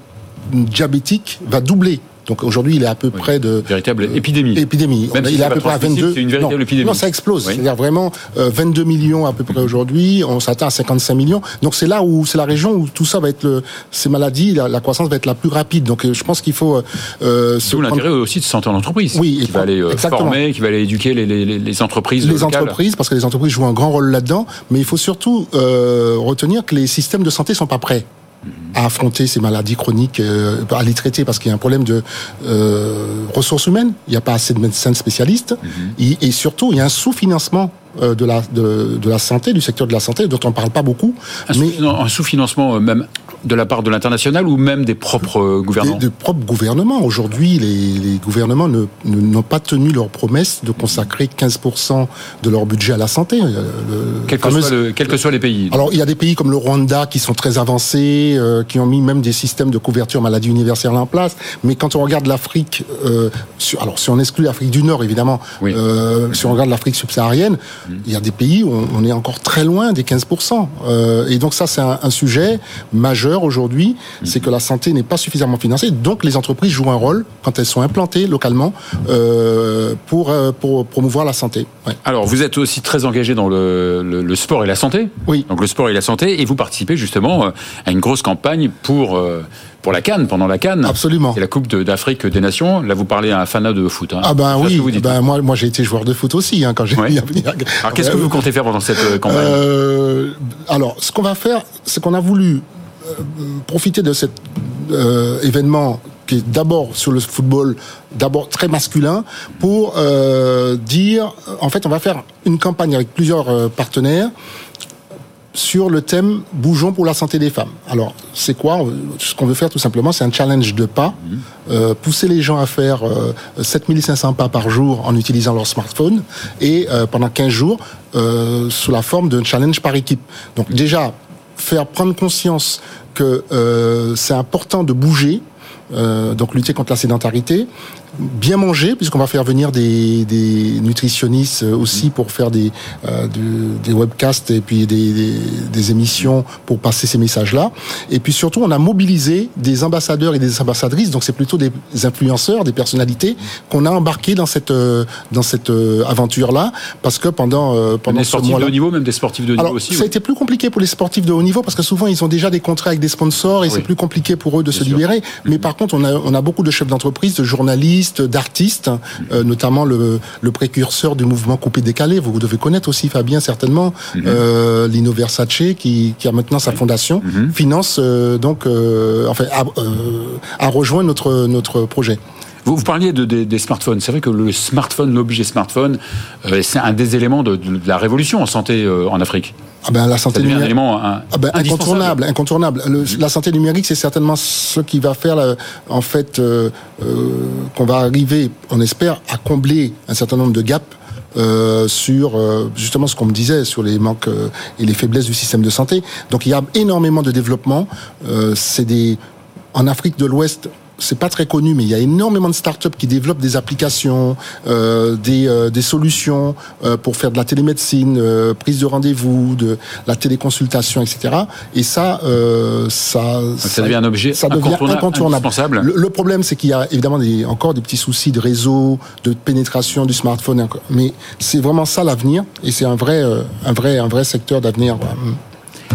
diabétiques 0.53 1.41
va 1.47 1.61
doubler 1.61 2.01
donc 2.27 2.43
aujourd'hui, 2.45 2.77
il 2.77 2.83
est 2.83 2.87
à 2.87 2.95
peu 2.95 3.11
près 3.11 3.39
de 3.39 3.63
véritable 3.67 4.09
épidémie. 4.15 4.59
Épidémie. 4.59 5.11
il 5.31 5.41
est 5.41 5.45
à 5.45 5.51
peu 5.51 5.61
près 5.61 5.73
à 5.73 5.79
22. 5.79 6.15
C'est 6.15 6.21
une 6.21 6.31
véritable 6.31 6.63
épidémie. 6.63 6.87
Non, 6.87 6.95
ça 6.95 7.09
explose. 7.09 7.45
C'est-à-dire 7.47 7.77
vraiment 7.77 8.13
22 8.37 8.83
euh, 8.83 8.85
millions 8.85 9.27
à 9.27 9.33
peu 9.33 9.45
près 9.45 9.61
aujourd'hui. 9.61 10.23
On 10.27 10.41
s'atteint 10.41 10.67
à 10.67 10.71
55 10.71 11.15
millions. 11.15 11.43
Donc 11.63 11.75
c'est 11.75 11.87
là 11.87 12.03
où 12.03 12.27
c'est 12.27 12.39
la 12.39 12.45
région 12.45 12.73
où 12.73 12.89
tout 12.89 13.05
ça 13.05 13.21
va 13.21 13.29
être 13.29 13.43
le, 13.43 13.63
ces 13.91 14.09
maladies, 14.09 14.53
la, 14.55 14.81
croissance 14.81 15.09
va 15.09 15.17
être 15.17 15.27
la 15.27 15.35
plus 15.35 15.49
rapide. 15.49 15.85
Donc 15.85 16.05
euh, 16.05 16.13
je 16.13 16.25
pense 16.25 16.41
qu'il 16.41 16.53
faut. 16.53 16.83
Euh, 17.23 17.59
D'où 17.71 17.81
l'intérêt 17.81 18.09
aussi 18.09 18.39
de 18.41 18.45
santé 18.45 18.69
en 18.69 18.75
entreprise. 18.75 19.17
Oui, 19.19 19.43
qui 19.45 19.51
va 19.51 19.61
aller 19.61 19.81
euh, 19.81 19.97
former, 19.97 20.53
qui 20.53 20.61
va 20.61 20.69
aller 20.69 20.83
éduquer 20.83 21.15
les, 21.15 21.27
les, 21.27 21.45
les 21.45 21.83
entreprises. 21.83 22.29
Les 22.29 22.45
entreprises, 22.45 22.97
parce 22.97 23.09
que 23.09 23.15
les 23.15 23.25
entreprises 23.25 23.53
jouent 23.53 23.67
un 23.67 23.73
grand 23.73 23.91
rôle 23.91 24.11
là-dedans. 24.11 24.47
Mais 24.71 24.79
il 24.79 24.85
faut 24.85 24.97
surtout 24.97 25.47
retenir 25.53 26.65
que 26.65 26.75
les 26.75 26.87
systèmes 26.87 27.23
de 27.23 27.31
santé 27.31 27.55
sont 27.55 27.67
pas 27.67 27.79
prêts 27.79 28.05
à 28.75 28.87
affronter 28.87 29.27
ces 29.27 29.41
maladies 29.41 29.77
chroniques, 29.77 30.21
euh, 30.21 30.65
à 30.71 30.83
les 30.83 30.95
traiter 30.95 31.25
parce 31.25 31.39
qu'il 31.39 31.49
y 31.49 31.53
a 31.53 31.55
un 31.55 31.59
problème 31.59 31.85
de 31.85 32.03
euh, 32.47 33.27
ressources 33.35 33.67
humaines. 33.67 33.93
Il 34.09 34.13
n'y 34.13 34.17
a 34.17 34.21
pas 34.21 34.35
assez 34.35 34.55
de 34.55 34.59
médecins 34.59 34.95
spécialistes 34.95 35.57
mhm. 35.63 36.17
et, 36.21 36.31
surtout 36.31 36.73
il 36.73 36.79
y 36.79 36.81
a 36.81 36.85
un 36.85 36.89
sous-financement 36.89 37.71
euh, 38.01 38.15
de 38.15 38.25
la 38.25 38.41
de, 38.53 38.99
de, 39.01 39.11
la 39.11 39.19
santé, 39.19 39.53
du 39.53 39.61
secteur 39.61 39.87
de 39.87 39.93
la 39.93 40.01
santé, 40.01 40.29
dont 40.29 40.41
on 40.45 40.49
ne 40.49 40.55
parle 40.55 40.71
pas 40.71 40.83
beaucoup. 40.83 41.15
Un 41.49 41.59
mais 41.59 42.09
sous-financement 42.09 42.81
même 42.81 43.07
de 43.45 43.55
la 43.55 43.67
part 43.67 43.83
de 43.83 43.91
l'international 43.91 44.47
ou 44.47 44.57
même 44.57 44.85
des 44.85 44.95
propres 44.95 45.41
euh, 45.41 45.63
gouvernements 45.63 45.97
Des, 45.97 46.11
propres 46.11 46.45
gouvernements. 46.45 47.03
Aujourd'hui, 47.03 47.59
les, 47.59 48.19
gouvernements 48.19 48.69
n'ont 48.69 48.89
ne, 49.05 49.41
pas 49.41 49.61
tenu 49.61 49.91
leur 49.91 50.09
promesse 50.09 50.61
de 50.63 50.73
consacrer 50.73 51.29
15% 51.39 52.07
de 52.43 52.51
leur 52.51 52.67
budget 52.67 52.93
à 52.93 52.97
la 52.97 53.07
santé. 53.07 53.41
Euh, 53.43 54.21
quels 54.27 54.39
que, 54.39 55.17
soient 55.17 55.31
les 55.31 55.39
pays. 55.39 55.71
Alors, 55.73 55.93
il 55.93 55.99
y 55.99 56.03
a 56.03 56.07
des 56.07 56.15
pays 56.15 56.35
comme 56.35 56.51
le 56.51 56.57
Rwanda 56.57 57.07
qui 57.07 57.19
sont 57.19 57.35
très 57.35 57.59
avancés, 57.59 58.35
euh, 58.37 58.63
qui 58.63 58.79
ont 58.79 58.87
mis 58.87 59.01
même 59.01 59.23
des 59.23 59.33
systèmes 59.33 59.71
de 59.71 59.79
couverture 59.79 60.21
maladie 60.21 60.49
universelle 60.49 60.93
en 60.93 61.07
place. 61.07 61.37
Mais 61.65 61.77
quand 61.77 61.97
on 61.97 62.03
regarde 62.03 62.27
l'Afrique, 62.27 62.85
alors 63.81 63.99
si 63.99 64.11
on 64.11 64.19
exclut 64.19 64.45
l'Afrique 64.45 64.71
du 64.71 64.83
Nord, 64.83 65.03
évidemment, 65.03 65.41
si 66.33 66.47
on 66.47 66.53
regarde 66.53 66.69
l'Afrique 66.69 66.95
subsaharienne, 66.95 67.55
mm. 67.89 67.95
il 68.07 68.13
y 68.13 68.17
a 68.17 68.21
des 68.21 68.31
pays 68.31 68.63
où 68.63 68.73
on, 68.95 69.05
est 69.05 69.13
encore 69.13 69.41
très 69.41 69.65
loin 69.65 69.93
des 69.93 70.03
15%. 70.03 70.69
et 71.29 71.39
donc 71.39 71.55
ça, 71.55 71.67
c'est 71.67 71.81
un 71.81 72.11
sujet 72.11 72.61
majeur 72.93 73.30
majeur 73.31 73.45
aujourd'hui, 73.45 73.97
c'est 74.25 74.41
que 74.41 74.51
la 74.51 74.61
santé 74.61 74.93
n'est 74.93 75.03
pas 75.03 75.17
suffisamment 75.17 75.57
financée. 75.57 75.91
Donc 75.91 76.25
les 76.25 76.37
entreprises 76.37 76.73
jouent 76.73 76.91
un 76.91 76.97
rôle 76.97 77.25
quand 77.43 77.59
elles 77.59 77.67
sont 77.67 77.83
implantées 77.83 78.27
localement 78.27 78.73
euh, 79.09 79.95
pour, 80.07 80.31
euh, 80.31 80.53
pour 80.53 80.87
promouvoir 80.87 81.25
la 81.25 81.33
santé. 81.33 81.67
Ouais. 81.87 81.95
Alors 82.05 82.27
vous 82.27 82.43
êtes 82.43 82.59
aussi 82.59 82.81
très 82.81 83.05
engagé 83.05 83.35
dans 83.35 83.49
le, 83.49 84.03
le, 84.03 84.23
le, 84.23 84.37
sport 84.37 84.65
et 84.65 84.67
la 84.67 84.75
santé. 84.75 85.09
Oui. 85.27 85.47
Donc 85.49 85.61
le 85.61 85.67
sport 85.67 85.89
et 85.89 85.93
la 85.93 86.01
santé, 86.01 86.41
et 86.41 86.45
vous 86.45 86.57
participez 86.57 86.97
justement 86.97 87.47
euh, 87.47 87.51
à 87.87 87.91
une 87.91 88.01
grosse 88.01 88.23
campagne 88.23 88.71
pour 88.83 89.21
pour 89.83 89.93
la 89.93 90.03
Cannes, 90.03 90.27
pendant 90.27 90.47
la 90.47 90.59
Cannes. 90.59 90.85
Absolument. 90.85 91.33
C'est 91.33 91.41
la 91.41 91.47
Coupe 91.47 91.67
d'Afrique 91.69 92.27
des 92.27 92.41
Nations. 92.41 92.83
Là, 92.83 92.95
vous 92.95 93.05
parlez 93.07 93.31
à 93.31 93.41
un 93.41 93.47
fanat 93.47 93.73
de 93.73 93.89
foot. 93.89 94.13
Hein. 94.13 94.21
Ah 94.23 94.35
ben 94.35 94.59
oui, 94.59 94.81
ben, 95.01 95.21
moi, 95.21 95.41
moi 95.41 95.57
j'ai 95.57 95.69
été 95.69 95.85
joueur 95.85 96.05
de 96.05 96.13
foot 96.13 96.35
aussi 96.35 96.65
hein, 96.65 96.75
quand 96.75 96.85
j'ai 96.85 96.97
ouais. 96.97 97.11
Alors 97.83 97.95
qu'est-ce 97.95 98.11
que 98.11 98.17
vous 98.17 98.29
comptez 98.29 98.53
faire 98.53 98.65
pendant 98.65 98.81
cette 98.81 99.19
campagne? 99.21 99.39
Euh, 99.41 100.33
Alors, 100.69 100.97
ce 100.99 101.13
qu'on 101.13 101.23
va 101.23 101.35
faire, 101.35 101.63
c'est 101.85 102.03
qu'on 102.03 102.15
a 102.15 102.21
voulu 102.21 102.63
profiter 103.67 104.03
de 104.03 104.13
cet 104.13 104.31
euh, 104.91 105.41
événement 105.43 106.01
qui 106.27 106.37
est 106.37 106.49
d'abord 106.49 106.97
sur 106.97 107.11
le 107.11 107.21
football, 107.21 107.77
d'abord 108.13 108.49
très 108.49 108.69
masculin, 108.69 109.25
pour 109.59 109.95
euh, 109.97 110.77
dire, 110.77 111.35
en 111.61 111.71
fait, 111.71 111.87
on 111.87 111.89
va 111.89 111.99
faire 111.99 112.23
une 112.45 112.59
campagne 112.59 112.95
avec 112.95 113.13
plusieurs 113.13 113.49
euh, 113.49 113.69
partenaires 113.69 114.31
sur 115.53 115.91
le 115.91 116.03
thème 116.03 116.43
Bougeons 116.53 116.93
pour 116.93 117.05
la 117.05 117.15
santé 117.15 117.39
des 117.39 117.51
femmes. 117.51 117.71
Alors, 117.89 118.15
c'est 118.35 118.57
quoi? 118.57 118.85
Ce 119.19 119.35
qu'on 119.35 119.47
veut 119.47 119.55
faire 119.55 119.69
tout 119.69 119.79
simplement, 119.79 120.13
c'est 120.13 120.25
un 120.25 120.33
challenge 120.33 120.75
de 120.75 120.87
pas, 120.87 121.15
euh, 121.71 121.95
pousser 121.95 122.29
les 122.29 122.41
gens 122.41 122.59
à 122.59 122.67
faire 122.67 123.05
euh, 123.05 123.35
7500 123.61 124.35
pas 124.35 124.49
par 124.49 124.71
jour 124.71 125.07
en 125.07 125.17
utilisant 125.17 125.55
leur 125.55 125.67
smartphone 125.67 126.23
et 126.61 126.87
euh, 126.91 127.07
pendant 127.07 127.29
15 127.29 127.49
jours 127.49 127.79
euh, 128.15 128.71
sous 128.71 128.93
la 128.93 129.03
forme 129.03 129.29
d'un 129.29 129.43
challenge 129.43 129.81
par 129.81 129.95
équipe. 129.95 130.21
Donc 130.57 130.71
déjà, 130.71 131.13
faire 131.61 131.87
prendre 131.87 132.15
conscience 132.15 132.81
que 133.15 133.45
euh, 133.53 134.17
c'est 134.17 134.35
important 134.35 134.83
de 134.83 134.93
bouger, 134.93 135.43
euh, 135.93 136.35
donc 136.35 136.55
lutter 136.55 136.75
contre 136.75 136.93
la 136.93 136.97
sédentarité, 136.97 137.67
bien 138.19 138.57
manger 138.57 138.97
puisqu'on 138.97 139.19
va 139.19 139.27
faire 139.27 139.45
venir 139.45 139.73
des, 139.73 140.25
des, 140.25 140.81
nutritionnistes 140.81 141.63
aussi 141.63 142.11
pour 142.11 142.31
faire 142.31 142.51
des, 142.51 142.73
euh, 143.07 143.27
de, 143.27 143.79
des 143.83 143.93
webcasts 143.93 144.51
et 144.51 144.61
puis 144.61 144.87
des, 144.87 145.13
des, 145.13 145.33
des, 145.73 145.91
émissions 145.91 146.45
pour 146.67 146.79
passer 146.79 147.07
ces 147.07 147.19
messages-là. 147.19 147.71
Et 148.11 148.21
puis 148.21 148.33
surtout, 148.33 148.63
on 148.63 148.71
a 148.71 148.79
mobilisé 148.79 149.49
des 149.57 149.85
ambassadeurs 149.85 150.35
et 150.35 150.39
des 150.39 150.61
ambassadrices, 150.61 151.11
donc 151.11 151.25
c'est 151.25 151.33
plutôt 151.33 151.59
des 151.59 151.71
influenceurs, 152.05 152.65
des 152.65 152.73
personnalités 152.73 153.37
qu'on 153.69 153.87
a 153.87 153.91
embarqués 153.91 154.35
dans 154.35 154.47
cette 154.47 154.73
dans 155.33 155.43
cette 155.43 155.71
aventure-là 155.71 156.73
parce 157.03 157.19
que 157.19 157.29
pendant 157.29 157.75
euh, 157.75 157.97
pendant 157.97 158.19
des 158.19 158.25
sportifs 158.25 158.57
de 158.57 158.65
haut 158.65 158.71
niveau, 158.71 158.91
même 158.91 159.05
des 159.05 159.13
sportifs 159.13 159.47
de 159.47 159.55
haut 159.55 159.57
niveau 159.57 159.77
aussi. 159.77 159.95
Ça 159.95 160.03
a 160.03 160.07
été 160.07 160.21
plus 160.21 160.35
compliqué 160.35 160.71
pour 160.71 160.81
les 160.81 160.87
sportifs 160.87 161.25
de 161.25 161.33
haut 161.33 161.43
niveau 161.43 161.63
parce 161.63 161.75
que 161.75 161.83
souvent 161.83 162.07
ils 162.07 162.23
ont 162.25 162.29
déjà 162.29 162.51
des 162.51 162.61
contrats 162.61 162.91
avec 162.91 163.01
des 163.01 163.09
sponsors 163.09 163.65
et 163.65 163.69
oui. 163.69 163.75
c'est 163.75 163.83
plus 163.83 163.97
compliqué 163.97 164.37
pour 164.37 164.59
eux 164.59 164.63
de 164.63 164.71
bien 164.71 164.79
se 164.79 164.85
sûr. 164.85 164.97
libérer. 164.97 165.23
Mais 165.45 165.59
par 165.59 165.77
contre, 165.77 165.95
on 165.95 166.05
a 166.05 166.15
on 166.15 166.35
a 166.35 166.41
beaucoup 166.41 166.63
de 166.63 166.71
chefs 166.71 166.89
d'entreprise, 166.89 167.35
de 167.35 167.45
journalistes 167.45 168.00
d'artistes, 168.37 168.91
euh, 169.33 169.45
notamment 169.45 169.85
le, 169.85 170.21
le, 170.41 170.51
précurseur 170.53 171.17
du 171.17 171.25
mouvement 171.25 171.57
coupé 171.57 171.81
décalé. 171.81 172.19
Vous 172.19 172.39
devez 172.39 172.59
connaître 172.59 172.89
aussi 172.89 173.09
Fabien 173.09 173.41
certainement, 173.41 173.89
mm 173.91 174.19
-hmm. 174.21 174.23
euh, 174.27 174.89
Lino 174.89 175.13
Versace 175.13 175.63
qui, 175.81 175.95
qui 176.19 176.27
a 176.31 176.33
maintenant 176.39 176.61
sa 176.67 176.73
fondation, 176.81 177.17
mm 177.21 177.31
-hmm. 177.31 177.47
finance 177.61 177.93
euh, 177.99 178.39
donc 178.47 178.59
enfin 179.33 179.47
a, 179.61 179.63
a, 180.67 180.69
rejoint 180.79 181.05
notre 181.11 181.31
notre 181.57 181.77
projet. 181.95 182.19
Vous, 182.65 182.77
vous 182.77 182.85
parliez 182.85 183.13
de, 183.13 183.25
de, 183.25 183.45
des 183.45 183.59
smartphones. 183.59 184.01
C'est 184.01 184.13
vrai 184.13 184.21
que 184.21 184.31
le 184.31 184.53
smartphone, 184.53 185.15
l'objet 185.15 185.45
smartphone, 185.45 185.99
euh, 186.47 186.63
c'est 186.63 186.79
un 186.79 186.93
des 186.93 187.17
éléments 187.17 187.43
de, 187.43 187.57
de, 187.57 187.81
la 187.87 187.99
révolution 187.99 188.43
en 188.43 188.47
santé 188.47 188.85
euh, 188.85 189.09
en 189.09 189.21
Afrique. 189.21 189.55
Ah 189.85 189.91
ben, 189.93 190.07
la 190.07 190.19
santé 190.19 190.41
numérique. 190.41 190.63
Un 190.63 190.67
élément 190.67 191.03
un, 191.03 191.23
ah 191.33 191.39
ben, 191.39 191.51
incontournable, 191.55 192.25
incontournable. 192.25 192.83
Le, 192.87 193.01
mmh. 193.01 193.07
La 193.19 193.29
santé 193.29 193.51
numérique, 193.51 193.87
c'est 193.87 193.95
certainement 193.95 194.37
ce 194.37 194.81
qui 194.81 195.01
va 195.01 195.15
faire, 195.15 195.37
la, 195.37 195.57
en 195.89 196.03
fait, 196.03 196.39
euh, 196.39 196.71
qu'on 197.77 197.87
va 197.87 197.97
arriver, 197.97 198.51
on 198.71 198.81
espère, 198.81 199.23
à 199.31 199.39
combler 199.39 199.93
un 200.09 200.15
certain 200.15 200.37
nombre 200.37 200.53
de 200.53 200.63
gaps 200.63 200.97
euh, 201.37 201.87
sur 201.87 202.37
euh, 202.37 202.73
justement 202.75 203.07
ce 203.07 203.15
qu'on 203.15 203.27
me 203.27 203.33
disait 203.33 203.65
sur 203.65 203.85
les 203.85 204.01
manques 204.01 204.27
euh, 204.27 204.49
et 204.81 204.85
les 204.85 204.95
faiblesses 204.95 205.27
du 205.27 205.35
système 205.35 205.63
de 205.63 205.71
santé. 205.71 206.03
Donc 206.31 206.45
il 206.45 206.49
y 206.49 206.55
a 206.55 206.63
énormément 206.75 207.23
de 207.23 207.31
développement. 207.31 207.87
c'est 208.57 208.85
des 208.85 209.17
en 209.73 209.87
Afrique 209.87 210.19
de 210.19 210.27
l'Ouest, 210.27 210.69
c'est 211.01 211.19
pas 211.19 211.29
très 211.29 211.47
connu, 211.47 211.75
mais 211.75 211.83
il 211.83 211.89
y 211.89 211.95
a 211.95 211.99
énormément 211.99 212.49
de 212.49 212.55
startups 212.55 212.89
qui 212.97 213.07
développent 213.07 213.41
des 213.41 213.57
applications, 213.57 214.37
euh, 214.67 215.17
des, 215.17 215.49
euh, 215.49 215.71
des, 215.71 215.83
solutions 215.83 216.55
euh, 216.85 216.97
pour 216.97 217.17
faire 217.17 217.31
de 217.31 217.37
la 217.37 217.45
télémédecine, 217.45 218.19
euh, 218.19 218.55
prise 218.55 218.81
de 218.81 218.87
rendez-vous, 218.87 219.57
de 219.57 219.79
la 220.07 220.15
téléconsultation, 220.15 221.03
etc. 221.03 221.45
Et 221.75 221.83
ça, 221.83 222.21
ça, 222.89 223.41
ça, 223.57 223.69
ça, 223.69 223.83
devient 223.83 223.95
un 223.97 224.05
objet 224.05 224.35
ça 224.35 224.49
devient 224.49 224.75
incontournable. 224.75 225.47
indispensable. 225.47 225.81
Le, 225.81 225.95
le, 225.97 226.11
problème, 226.11 226.43
c'est 226.43 226.57
qu'il 226.57 226.71
y 226.71 226.73
a 226.73 226.87
évidemment 226.93 227.19
des, 227.19 227.45
encore 227.45 227.75
des 227.75 227.81
petits 227.81 227.97
soucis 227.97 228.31
de 228.31 228.41
réseau, 228.41 228.99
de 229.25 229.33
pénétration 229.33 230.07
du 230.07 230.13
smartphone, 230.13 230.69
mais 230.91 231.13
c'est 231.39 231.61
vraiment 231.61 231.87
ça 231.87 232.05
l'avenir, 232.05 232.45
et 232.63 232.71
c'est 232.73 232.85
un 232.85 232.97
vrai, 232.97 233.23
un 233.65 233.73
vrai, 233.73 233.99
un 233.99 234.09
vrai 234.09 234.25
secteur 234.25 234.61
d'avenir. 234.61 234.97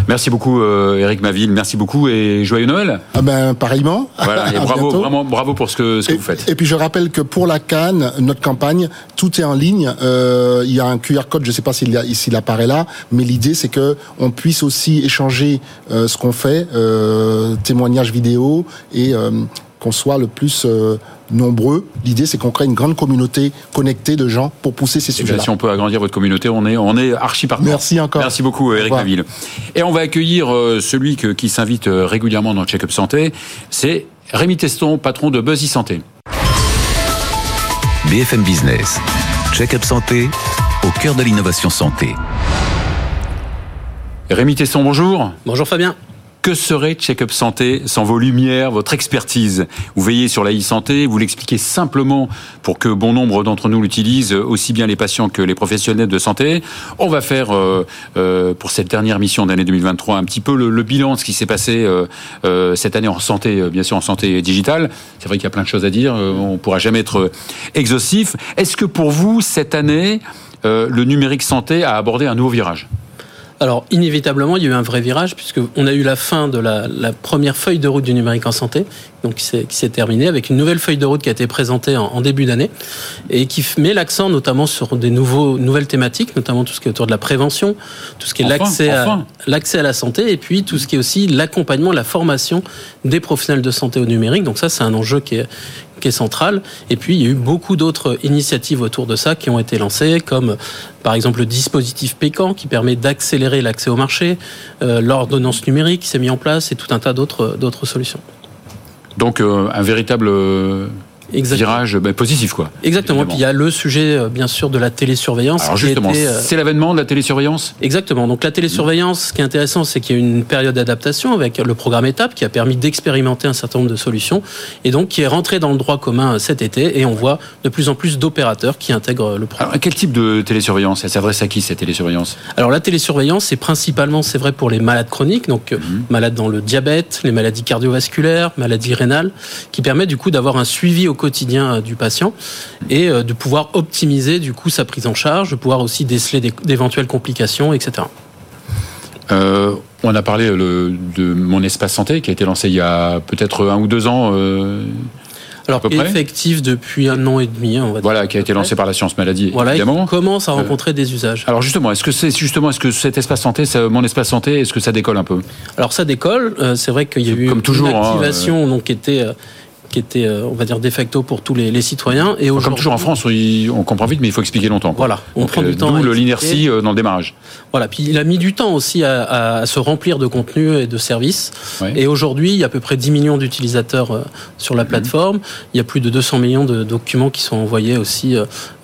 Merci 0.07 0.29
beaucoup 0.29 0.61
euh, 0.61 0.97
Eric 0.97 1.21
Maville, 1.21 1.51
merci 1.51 1.77
beaucoup 1.77 2.07
et 2.07 2.45
joyeux 2.45 2.67
Noël. 2.67 2.99
Ah 3.13 3.21
ben 3.21 3.53
pareillement. 3.53 4.09
Voilà, 4.23 4.53
et 4.53 4.59
bravo, 4.63 4.91
vraiment 4.91 5.25
bravo 5.25 5.53
pour 5.53 5.69
ce 5.69 5.75
que, 5.75 6.01
ce 6.01 6.07
que 6.07 6.13
et, 6.13 6.17
vous 6.17 6.21
faites. 6.21 6.47
Et 6.49 6.55
puis 6.55 6.65
je 6.65 6.75
rappelle 6.75 7.09
que 7.09 7.21
pour 7.21 7.47
la 7.47 7.59
Cannes, 7.59 8.11
notre 8.19 8.41
campagne, 8.41 8.89
tout 9.15 9.39
est 9.41 9.43
en 9.43 9.53
ligne. 9.53 9.91
Euh, 10.01 10.63
il 10.65 10.73
y 10.73 10.79
a 10.79 10.85
un 10.85 10.97
QR 10.97 11.23
code, 11.29 11.43
je 11.43 11.49
ne 11.49 11.53
sais 11.53 11.61
pas 11.61 11.73
s'il, 11.73 12.35
apparaît 12.35 12.67
là, 12.67 12.85
mais 13.11 13.23
l'idée 13.23 13.53
c'est 13.53 13.69
que 13.69 13.97
on 14.19 14.29
puisse 14.29 14.63
aussi 14.63 14.99
échanger 15.03 15.59
euh, 15.91 16.07
ce 16.07 16.17
qu'on 16.17 16.31
fait, 16.31 16.67
euh, 16.75 17.55
témoignages 17.63 18.11
vidéo 18.11 18.65
et 18.93 19.13
euh, 19.13 19.31
qu'on 19.85 19.91
soit 19.91 20.17
le 20.17 20.25
plus 20.25 20.65
euh, 20.65 20.97
nombreux. 21.29 21.87
L'idée, 22.03 22.25
c'est 22.25 22.39
qu'on 22.39 22.49
crée 22.49 22.65
une 22.65 22.73
grande 22.73 22.95
communauté 22.95 23.51
connectée 23.71 24.15
de 24.15 24.27
gens 24.27 24.51
pour 24.63 24.73
pousser 24.73 24.99
ces 24.99 25.11
sujets. 25.11 25.37
Si 25.37 25.51
on 25.51 25.57
peut 25.57 25.69
agrandir 25.69 25.99
votre 25.99 26.11
communauté, 26.11 26.49
on 26.49 26.65
est, 26.65 26.75
on 26.75 26.97
est 26.97 27.13
archi 27.13 27.45
partant. 27.45 27.65
Merci 27.65 27.99
encore. 27.99 28.19
Merci 28.19 28.41
beaucoup, 28.41 28.73
Eric 28.73 28.91
Naville. 28.91 29.25
Et 29.75 29.83
on 29.83 29.91
va 29.91 29.99
accueillir 29.99 30.51
euh, 30.51 30.79
celui 30.81 31.17
que, 31.17 31.27
qui 31.27 31.49
s'invite 31.49 31.87
euh, 31.87 32.07
régulièrement 32.07 32.55
dans 32.55 32.65
Check-up 32.65 32.91
Santé. 32.91 33.31
C'est 33.69 34.07
Rémi 34.33 34.57
Teston, 34.57 34.97
patron 34.97 35.29
de 35.29 35.39
Buzzy 35.39 35.67
Santé. 35.67 36.01
BFM 38.09 38.41
Business. 38.41 38.99
Check-up 39.53 39.85
Santé, 39.85 40.31
au 40.83 40.99
cœur 40.99 41.13
de 41.13 41.21
l'innovation 41.21 41.69
santé. 41.69 42.15
Rémi 44.31 44.55
Teston, 44.55 44.83
bonjour. 44.83 45.31
Bonjour 45.45 45.67
Fabien. 45.67 45.95
Que 46.45 46.53
serait 46.53 46.93
Check-up 46.93 47.31
Santé 47.31 47.81
sans 47.87 48.03
vos 48.03 48.19
lumières, 48.19 48.69
votre 48.69 48.93
expertise 48.93 49.65
Vous 49.95 50.03
veillez 50.03 50.27
sur 50.27 50.43
la 50.43 50.53
e-santé, 50.53 51.07
vous 51.07 51.17
l'expliquez 51.17 51.57
simplement 51.57 52.29
pour 52.61 52.77
que 52.77 52.87
bon 52.87 53.13
nombre 53.13 53.43
d'entre 53.43 53.67
nous 53.67 53.81
l'utilisent, 53.81 54.31
aussi 54.31 54.71
bien 54.71 54.85
les 54.85 54.95
patients 54.95 55.27
que 55.27 55.41
les 55.41 55.55
professionnels 55.55 56.07
de 56.07 56.19
santé. 56.19 56.61
On 56.99 57.07
va 57.07 57.21
faire 57.21 57.49
euh, 57.49 57.87
euh, 58.15 58.53
pour 58.53 58.69
cette 58.69 58.87
dernière 58.87 59.17
mission 59.17 59.47
d'année 59.47 59.65
2023 59.65 60.17
un 60.17 60.23
petit 60.23 60.39
peu 60.39 60.55
le, 60.55 60.83
bilan 60.83 61.15
de 61.15 61.19
ce 61.19 61.25
qui 61.25 61.33
s'est 61.33 61.47
passé 61.47 61.83
euh, 61.83 62.75
cette 62.75 62.95
année 62.95 63.07
en 63.07 63.17
santé, 63.17 63.67
bien 63.71 63.81
sûr 63.81 63.97
en 63.97 64.01
santé 64.01 64.43
digitale. 64.43 64.91
C'est 65.17 65.27
vrai 65.27 65.39
qu'il 65.39 65.45
y 65.45 65.47
a 65.47 65.49
plein 65.49 65.63
de 65.63 65.67
choses 65.67 65.83
à 65.83 65.89
dire, 65.89 66.13
on 66.13 66.51
ne 66.51 66.57
pourra 66.57 66.77
jamais 66.77 66.99
être 66.99 67.31
exhaustif. 67.73 68.35
Est-ce 68.55 68.77
que 68.77 68.85
pour 68.85 69.09
vous, 69.09 69.41
cette 69.41 69.73
année, 69.73 70.19
le 70.63 71.03
numérique 71.05 71.41
santé 71.41 71.83
a 71.83 71.97
abordé 71.97 72.27
un 72.27 72.35
nouveau 72.35 72.49
virage? 72.49 72.87
Alors, 73.61 73.85
inévitablement, 73.89 74.57
il 74.57 74.63
y 74.63 74.65
a 74.65 74.69
eu 74.69 74.73
un 74.73 74.81
vrai 74.81 74.99
virage, 74.99 75.35
puisqu'on 75.35 75.87
a 75.87 75.93
eu 75.93 76.03
la 76.03 76.17
fin 76.17 76.49
de 76.49 76.57
la, 76.57 76.87
la, 76.89 77.13
première 77.13 77.55
feuille 77.55 77.79
de 77.79 77.87
route 77.87 78.03
du 78.03 78.13
numérique 78.13 78.45
en 78.45 78.51
santé, 78.51 78.85
donc 79.23 79.35
qui 79.35 79.45
s'est 79.69 79.89
terminée, 79.89 80.27
avec 80.27 80.49
une 80.49 80.57
nouvelle 80.57 80.77
feuille 80.77 80.97
de 80.97 81.05
route 81.05 81.21
qui 81.21 81.29
a 81.29 81.31
été 81.31 81.47
présentée 81.47 81.95
en, 81.95 82.03
en 82.07 82.19
début 82.19 82.45
d'année, 82.45 82.69
et 83.29 83.45
qui 83.45 83.65
met 83.77 83.93
l'accent 83.93 84.29
notamment 84.29 84.67
sur 84.67 84.97
des 84.97 85.09
nouveaux, 85.09 85.57
nouvelles 85.57 85.87
thématiques, 85.87 86.35
notamment 86.35 86.65
tout 86.65 86.73
ce 86.73 86.81
qui 86.81 86.89
est 86.89 86.91
autour 86.91 87.05
de 87.05 87.11
la 87.11 87.17
prévention, 87.17 87.77
tout 88.19 88.27
ce 88.27 88.33
qui 88.33 88.41
est 88.41 88.45
enfin, 88.45 88.57
l'accès 88.57 88.91
enfin. 88.91 89.25
à, 89.47 89.79
à 89.79 89.83
la 89.83 89.93
santé, 89.93 90.31
et 90.33 90.37
puis 90.37 90.63
tout 90.63 90.77
ce 90.77 90.85
qui 90.85 90.95
est 90.95 90.99
aussi 90.99 91.27
l'accompagnement, 91.27 91.93
la 91.93 92.03
formation 92.03 92.61
des 93.05 93.21
professionnels 93.21 93.63
de 93.63 93.71
santé 93.71 94.01
au 94.01 94.05
numérique. 94.05 94.43
Donc 94.43 94.57
ça, 94.57 94.67
c'est 94.67 94.83
un 94.83 94.93
enjeu 94.93 95.21
qui 95.21 95.35
est, 95.35 95.47
qui 95.99 96.07
est 96.07 96.11
centrale. 96.11 96.61
Et 96.89 96.95
puis, 96.95 97.15
il 97.15 97.21
y 97.21 97.25
a 97.25 97.29
eu 97.29 97.35
beaucoup 97.35 97.75
d'autres 97.75 98.17
initiatives 98.23 98.81
autour 98.81 99.05
de 99.05 99.15
ça 99.15 99.35
qui 99.35 99.49
ont 99.49 99.59
été 99.59 99.77
lancées, 99.77 100.19
comme 100.19 100.57
par 101.03 101.13
exemple 101.13 101.39
le 101.39 101.45
dispositif 101.45 102.15
PECAN 102.15 102.53
qui 102.53 102.67
permet 102.67 102.95
d'accélérer 102.95 103.61
l'accès 103.61 103.89
au 103.89 103.95
marché, 103.95 104.37
euh, 104.81 105.01
l'ordonnance 105.01 105.65
numérique 105.67 106.01
qui 106.01 106.07
s'est 106.07 106.19
mis 106.19 106.29
en 106.29 106.37
place 106.37 106.71
et 106.71 106.75
tout 106.75 106.93
un 106.93 106.99
tas 106.99 107.13
d'autres 107.13 107.85
solutions. 107.85 108.19
Donc, 109.17 109.39
euh, 109.39 109.69
un 109.73 109.81
véritable 109.81 110.29
virage 111.31 111.97
ben, 111.97 112.13
positif, 112.13 112.53
quoi. 112.53 112.69
Exactement. 112.83 113.25
Puis 113.25 113.37
il 113.37 113.41
y 113.41 113.45
a 113.45 113.53
le 113.53 113.71
sujet, 113.71 114.17
euh, 114.17 114.29
bien 114.29 114.47
sûr, 114.47 114.69
de 114.69 114.77
la 114.77 114.89
télésurveillance. 114.89 115.63
Alors 115.63 115.77
justement, 115.77 116.11
euh, 116.15 116.39
c'est 116.41 116.55
l'avènement 116.55 116.93
de 116.93 116.99
la 116.99 117.05
télésurveillance? 117.05 117.75
Exactement. 117.81 118.27
Donc 118.27 118.43
la 118.43 118.51
télésurveillance, 118.51 119.27
ce 119.27 119.33
qui 119.33 119.41
est 119.41 119.43
intéressant, 119.43 119.83
c'est 119.83 119.99
qu'il 119.99 120.15
y 120.15 120.19
a 120.19 120.21
eu 120.21 120.25
une 120.25 120.43
période 120.43 120.75
d'adaptation 120.75 121.33
avec 121.33 121.57
le 121.57 121.75
programme 121.75 122.05
étape 122.05 122.35
qui 122.35 122.45
a 122.45 122.49
permis 122.49 122.75
d'expérimenter 122.75 123.47
un 123.47 123.53
certain 123.53 123.79
nombre 123.79 123.91
de 123.91 123.95
solutions 123.95 124.41
et 124.83 124.91
donc 124.91 125.09
qui 125.09 125.21
est 125.21 125.27
rentré 125.27 125.59
dans 125.59 125.71
le 125.71 125.77
droit 125.77 125.99
commun 125.99 126.39
cet 126.39 126.61
été 126.61 126.99
et 126.99 127.05
on 127.05 127.13
voit 127.13 127.39
de 127.63 127.69
plus 127.69 127.89
en 127.89 127.95
plus 127.95 128.17
d'opérateurs 128.17 128.77
qui 128.77 128.93
intègrent 128.93 129.37
le 129.37 129.45
programme. 129.45 129.69
Alors, 129.69 129.81
quel 129.81 129.95
type 129.95 130.11
de 130.11 130.41
télésurveillance? 130.41 131.03
Elle 131.03 131.09
s'adresse 131.09 131.41
à 131.41 131.47
qui 131.47 131.61
cette 131.61 131.79
télésurveillance? 131.79 132.37
Alors 132.57 132.71
la 132.71 132.79
télésurveillance, 132.79 133.45
c'est 133.45 133.55
principalement, 133.55 134.21
c'est 134.21 134.37
vrai 134.37 134.51
pour 134.51 134.69
les 134.69 134.79
malades 134.79 135.09
chroniques, 135.09 135.47
donc 135.47 135.71
euh, 135.71 135.77
mhm. 135.77 136.03
malades 136.09 136.33
dans 136.33 136.47
le 136.47 136.61
diabète, 136.61 137.21
les 137.23 137.31
maladies 137.31 137.63
cardiovasculaires, 137.63 138.51
maladies 138.57 138.93
rénales, 138.93 139.31
qui 139.71 139.81
permet 139.81 140.05
du 140.05 140.17
coup 140.17 140.31
d'avoir 140.31 140.57
un 140.57 140.65
suivi 140.65 141.07
au 141.07 141.13
quotidien 141.15 141.75
euh, 141.75 141.81
du 141.81 141.95
patient 141.95 142.33
et 142.89 143.09
euh, 143.09 143.23
de 143.23 143.33
pouvoir 143.33 143.69
optimiser 143.73 144.39
du 144.39 144.53
coup 144.53 144.69
sa 144.69 144.85
prise 144.85 145.07
en 145.07 145.13
charge, 145.13 145.51
de 145.51 145.55
pouvoir 145.55 145.81
aussi 145.81 146.05
déceler 146.05 146.41
d'éventuelles 146.63 147.07
complications, 147.07 147.73
etc. 147.73 148.07
on 149.31 150.15
a 150.15 150.21
parlé 150.21 150.47
de 150.47 151.33
mon 151.33 151.63
espace 151.63 151.93
santé 151.93 152.21
qui 152.21 152.29
a 152.29 152.33
été 152.33 152.45
lancé 152.45 152.67
il 152.67 152.75
y 152.75 152.81
a 152.81 153.19
peut-être 153.19 153.67
un 153.67 153.77
ou 153.77 153.87
deux 153.87 154.07
ans. 154.07 154.33
Alors, 155.67 155.81
effectif 155.89 156.61
depuis 156.61 157.09
un 157.09 157.25
an 157.25 157.39
et 157.39 157.47
demi, 157.47 157.79
on 157.79 157.87
va 157.87 157.93
dire. 157.93 158.01
Voilà, 158.03 158.27
qui 158.27 158.37
a 158.37 158.39
été 158.39 158.53
lancé 158.53 158.75
par 158.75 158.85
la 158.85 158.93
science 158.93 159.17
maladie, 159.17 159.49
voilà, 159.51 159.71
évidemment. 159.71 160.05
commence 160.05 160.47
à 160.47 160.51
euh, 160.51 160.55
rencontrer 160.55 160.93
des 160.93 161.13
usages. 161.13 161.43
Alors 161.47 161.61
justement, 161.61 161.91
est-ce 161.91 162.03
que 162.03 162.11
c'est 162.11 162.35
justement, 162.35 162.69
est-ce 162.69 162.79
que 162.79 162.91
cet 162.91 163.17
espace 163.17 163.41
santé, 163.41 163.63
mon 163.89 164.03
espace 164.03 164.29
santé, 164.29 164.59
est-ce 164.59 164.73
que 164.73 164.79
ça 164.79 164.91
décolle 164.91 165.17
un 165.17 165.23
peu? 165.23 165.39
Alors 165.77 165.93
ça 165.93 166.05
décolle. 166.05 166.55
Euh, 166.59 166.75
c'est 166.75 166.91
vrai 166.91 167.07
qu'il 167.07 167.23
y 167.23 167.31
a 167.31 167.33
eu 167.33 167.47
Comme 167.47 167.61
toujours, 167.61 167.89
une 167.89 167.95
hein, 167.95 168.01
activation 168.01 168.67
donc 168.67 168.83
qui 168.85 168.91
était 168.91 169.21
euh, 169.21 169.33
qui 169.95 169.99
était, 169.99 170.27
euh, 170.27 170.43
on 170.43 170.53
va 170.55 170.65
dire, 170.65 170.79
de 170.79 170.89
facto 170.89 171.23
pour 171.23 171.41
tous 171.41 171.55
les, 171.55 171.81
citoyens. 171.81 172.35
Et 172.37 172.49
Comme 172.49 172.75
toujours 172.75 172.91
en 172.91 172.97
France, 172.97 173.25
on 173.25 173.83
comprend 173.83 174.07
vite, 174.07 174.19
mais 174.19 174.27
il 174.27 174.33
faut 174.33 174.41
expliquer 174.41 174.67
longtemps. 174.67 174.93
Voilà, 174.97 175.21
on 175.35 175.45
prend 175.45 175.61
du 175.61 175.69
euh, 175.69 175.75
temps. 175.75 175.97
D'où 175.97 176.11
l'inertie 176.11 176.67
euh, 176.67 176.81
dans 176.81 176.89
le 176.89 176.95
démarrage. 176.97 177.33
Voilà, 177.71 177.87
puis 177.87 178.03
il 178.03 178.17
a 178.17 178.25
mis 178.25 178.37
du 178.37 178.53
temps 178.53 178.73
aussi 178.73 179.05
à, 179.05 179.65
se 179.65 179.79
remplir 179.79 180.17
de 180.17 180.27
contenu 180.27 180.75
et 180.75 180.87
de 180.87 180.97
services. 180.97 181.51
Et 181.95 182.07
aujourd'hui, 182.07 182.51
il 182.51 182.57
y 182.57 182.63
a 182.63 182.65
à 182.65 182.69
peu 182.69 182.79
près 182.79 182.97
10 182.97 183.11
millions 183.11 183.37
d'utilisateurs 183.37 184.25
sur 184.57 184.75
la 184.75 184.83
mhm. 184.83 184.89
plateforme. 184.89 185.39
Il 185.73 185.77
y 185.77 185.79
a 185.79 185.83
plus 185.83 186.01
de 186.01 186.09
200 186.09 186.39
millions 186.39 186.65
de 186.65 186.83
documents 186.83 187.29
qui 187.29 187.41
sont 187.41 187.55
envoyés 187.55 187.97
aussi 187.97 188.35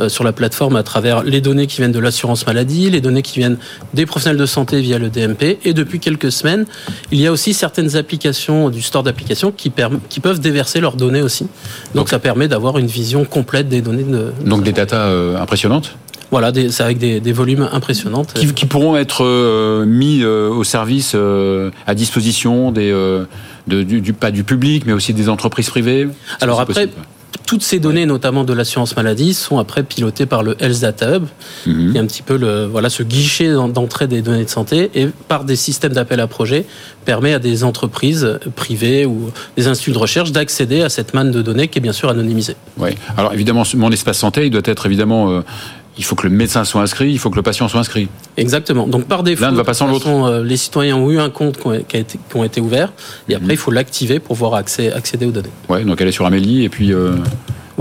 sur 0.07 0.23
la 0.23 0.31
plateforme 0.31 0.75
à 0.75 0.83
travers 0.83 1.23
les 1.23 1.41
données 1.41 1.67
qui 1.67 1.77
viennent 1.77 1.91
de 1.91 1.99
l'assurance 1.99 2.45
maladie, 2.45 2.89
les 2.89 3.01
données 3.01 3.21
qui 3.21 3.39
viennent 3.39 3.57
des 3.93 4.05
professionnels 4.05 4.39
de 4.39 4.45
santé 4.45 4.81
via 4.81 4.97
le 4.97 5.09
DMP. 5.09 5.59
Et 5.65 5.73
depuis 5.73 5.99
quelques 5.99 6.31
semaines, 6.31 6.65
il 7.11 7.19
y 7.19 7.27
a 7.27 7.31
aussi 7.31 7.53
certaines 7.53 7.95
applications 7.95 8.69
du 8.69 8.81
store 8.81 9.03
d'applications 9.03 9.51
qui, 9.51 9.71
qui 10.09 10.19
peuvent 10.19 10.39
déverser 10.39 10.79
leurs 10.79 10.95
données 11.01 11.21
aussi. 11.21 11.47
Donc, 11.95 12.09
ça 12.09 12.19
permet 12.19 12.47
d'avoir 12.47 12.77
une 12.77 12.87
vision 12.87 13.25
complète 13.25 13.67
des 13.67 13.81
données. 13.81 14.03
De, 14.03 14.31
donc 14.45 14.63
des 14.63 14.71
datas 14.71 15.07
euh, 15.07 15.37
impressionnantes 15.37 15.95
voilà, 16.31 16.53
c'est 16.69 16.81
avec 16.81 16.97
des, 16.97 17.33
volumes 17.33 17.67
impressionnants. 17.73 18.23
Qui, 18.23 18.65
pourront 18.65 18.95
être 18.95 19.25
euh, 19.25 19.85
mis 19.85 20.21
euh, 20.23 20.47
au 20.47 20.63
service, 20.63 21.13
à 21.13 21.93
disposition 21.93 22.71
des, 22.71 22.95
du, 23.67 24.13
pas 24.13 24.31
du 24.31 24.45
public, 24.45 24.85
mais 24.85 24.93
aussi 24.93 25.13
des 25.13 25.27
entreprises 25.27 25.69
privées? 25.69 26.07
Alors 26.39 26.61
après, 26.61 26.87
toutes 27.51 27.63
ces 27.63 27.79
données, 27.79 28.05
notamment 28.05 28.45
de 28.45 28.53
l'assurance 28.53 28.95
maladie, 28.95 29.33
sont 29.33 29.57
après 29.57 29.83
pilotées 29.83 30.25
par 30.25 30.41
le 30.41 30.55
Health 30.63 30.79
Data 30.79 31.17
Hub, 31.17 31.25
mhm. 31.67 31.91
qui 31.91 31.97
est 31.97 31.99
un 31.99 32.05
petit 32.05 32.21
peu 32.21 32.37
le, 32.37 32.63
voilà, 32.63 32.89
ce 32.89 33.03
guichet 33.03 33.51
d'entrée 33.51 34.07
des 34.07 34.21
données 34.21 34.45
de 34.45 34.49
santé, 34.49 34.89
et 34.95 35.09
par 35.27 35.43
des 35.43 35.57
systèmes 35.57 35.91
d'appel 35.91 36.21
à 36.21 36.27
projet, 36.27 36.65
permet 37.03 37.33
à 37.33 37.39
des 37.39 37.65
entreprises 37.65 38.39
privées 38.55 39.05
ou 39.05 39.31
des 39.57 39.67
instituts 39.67 39.91
de 39.91 39.97
recherche 39.97 40.31
d'accéder 40.31 40.81
à 40.81 40.87
cette 40.87 41.13
manne 41.13 41.29
de 41.29 41.41
données 41.41 41.67
qui 41.67 41.79
est 41.79 41.81
bien 41.81 41.91
sûr 41.91 42.07
anonymisée. 42.07 42.55
Oui. 42.77 42.91
Alors 43.17 43.33
évidemment, 43.33 43.63
mon 43.75 43.91
espace 43.91 44.19
santé, 44.19 44.45
il 44.45 44.49
doit 44.49 44.61
être 44.63 44.85
évidemment 44.85 45.29
euh, 45.31 45.41
il 45.97 46.03
faut 46.03 46.15
que 46.15 46.27
le 46.27 46.33
médecin 46.33 46.63
soit 46.63 46.81
inscrit, 46.81 47.11
il 47.11 47.19
faut 47.19 47.29
que 47.29 47.35
le 47.35 47.41
patient 47.41 47.67
soit 47.67 47.79
inscrit. 47.79 48.07
Exactement. 48.37 48.87
Donc 48.87 49.05
par 49.05 49.23
défaut, 49.23 49.43
l'un 49.43 49.51
ne 49.51 49.57
va 49.57 49.63
pas 49.63 49.73
sans 49.73 49.87
l'autre. 49.87 50.07
Euh, 50.07 50.43
les 50.43 50.57
citoyens 50.57 50.97
ont 50.97 51.09
eu 51.11 51.19
un 51.19 51.29
compte 51.29 51.57
qui, 51.59 51.97
a 51.97 51.99
été, 51.99 52.17
qui 52.29 52.37
ont 52.37 52.43
été 52.43 52.61
ouverts, 52.61 52.93
et 53.27 53.35
après 53.35 53.47
mhm. 53.47 53.51
il 53.51 53.57
faut 53.57 53.71
l'activer 53.71 54.19
pour 54.19 54.35
pouvoir 54.35 54.55
accéder, 54.55 54.91
accéder 54.91 55.25
aux 55.25 55.31
données. 55.31 55.49
Ouais, 55.69 55.83
donc 55.83 56.01
aller 56.01 56.11
sur 56.11 56.25
Amélie 56.25 56.63
et 56.63 56.69
puis. 56.69 56.93
Euh, 56.93 57.15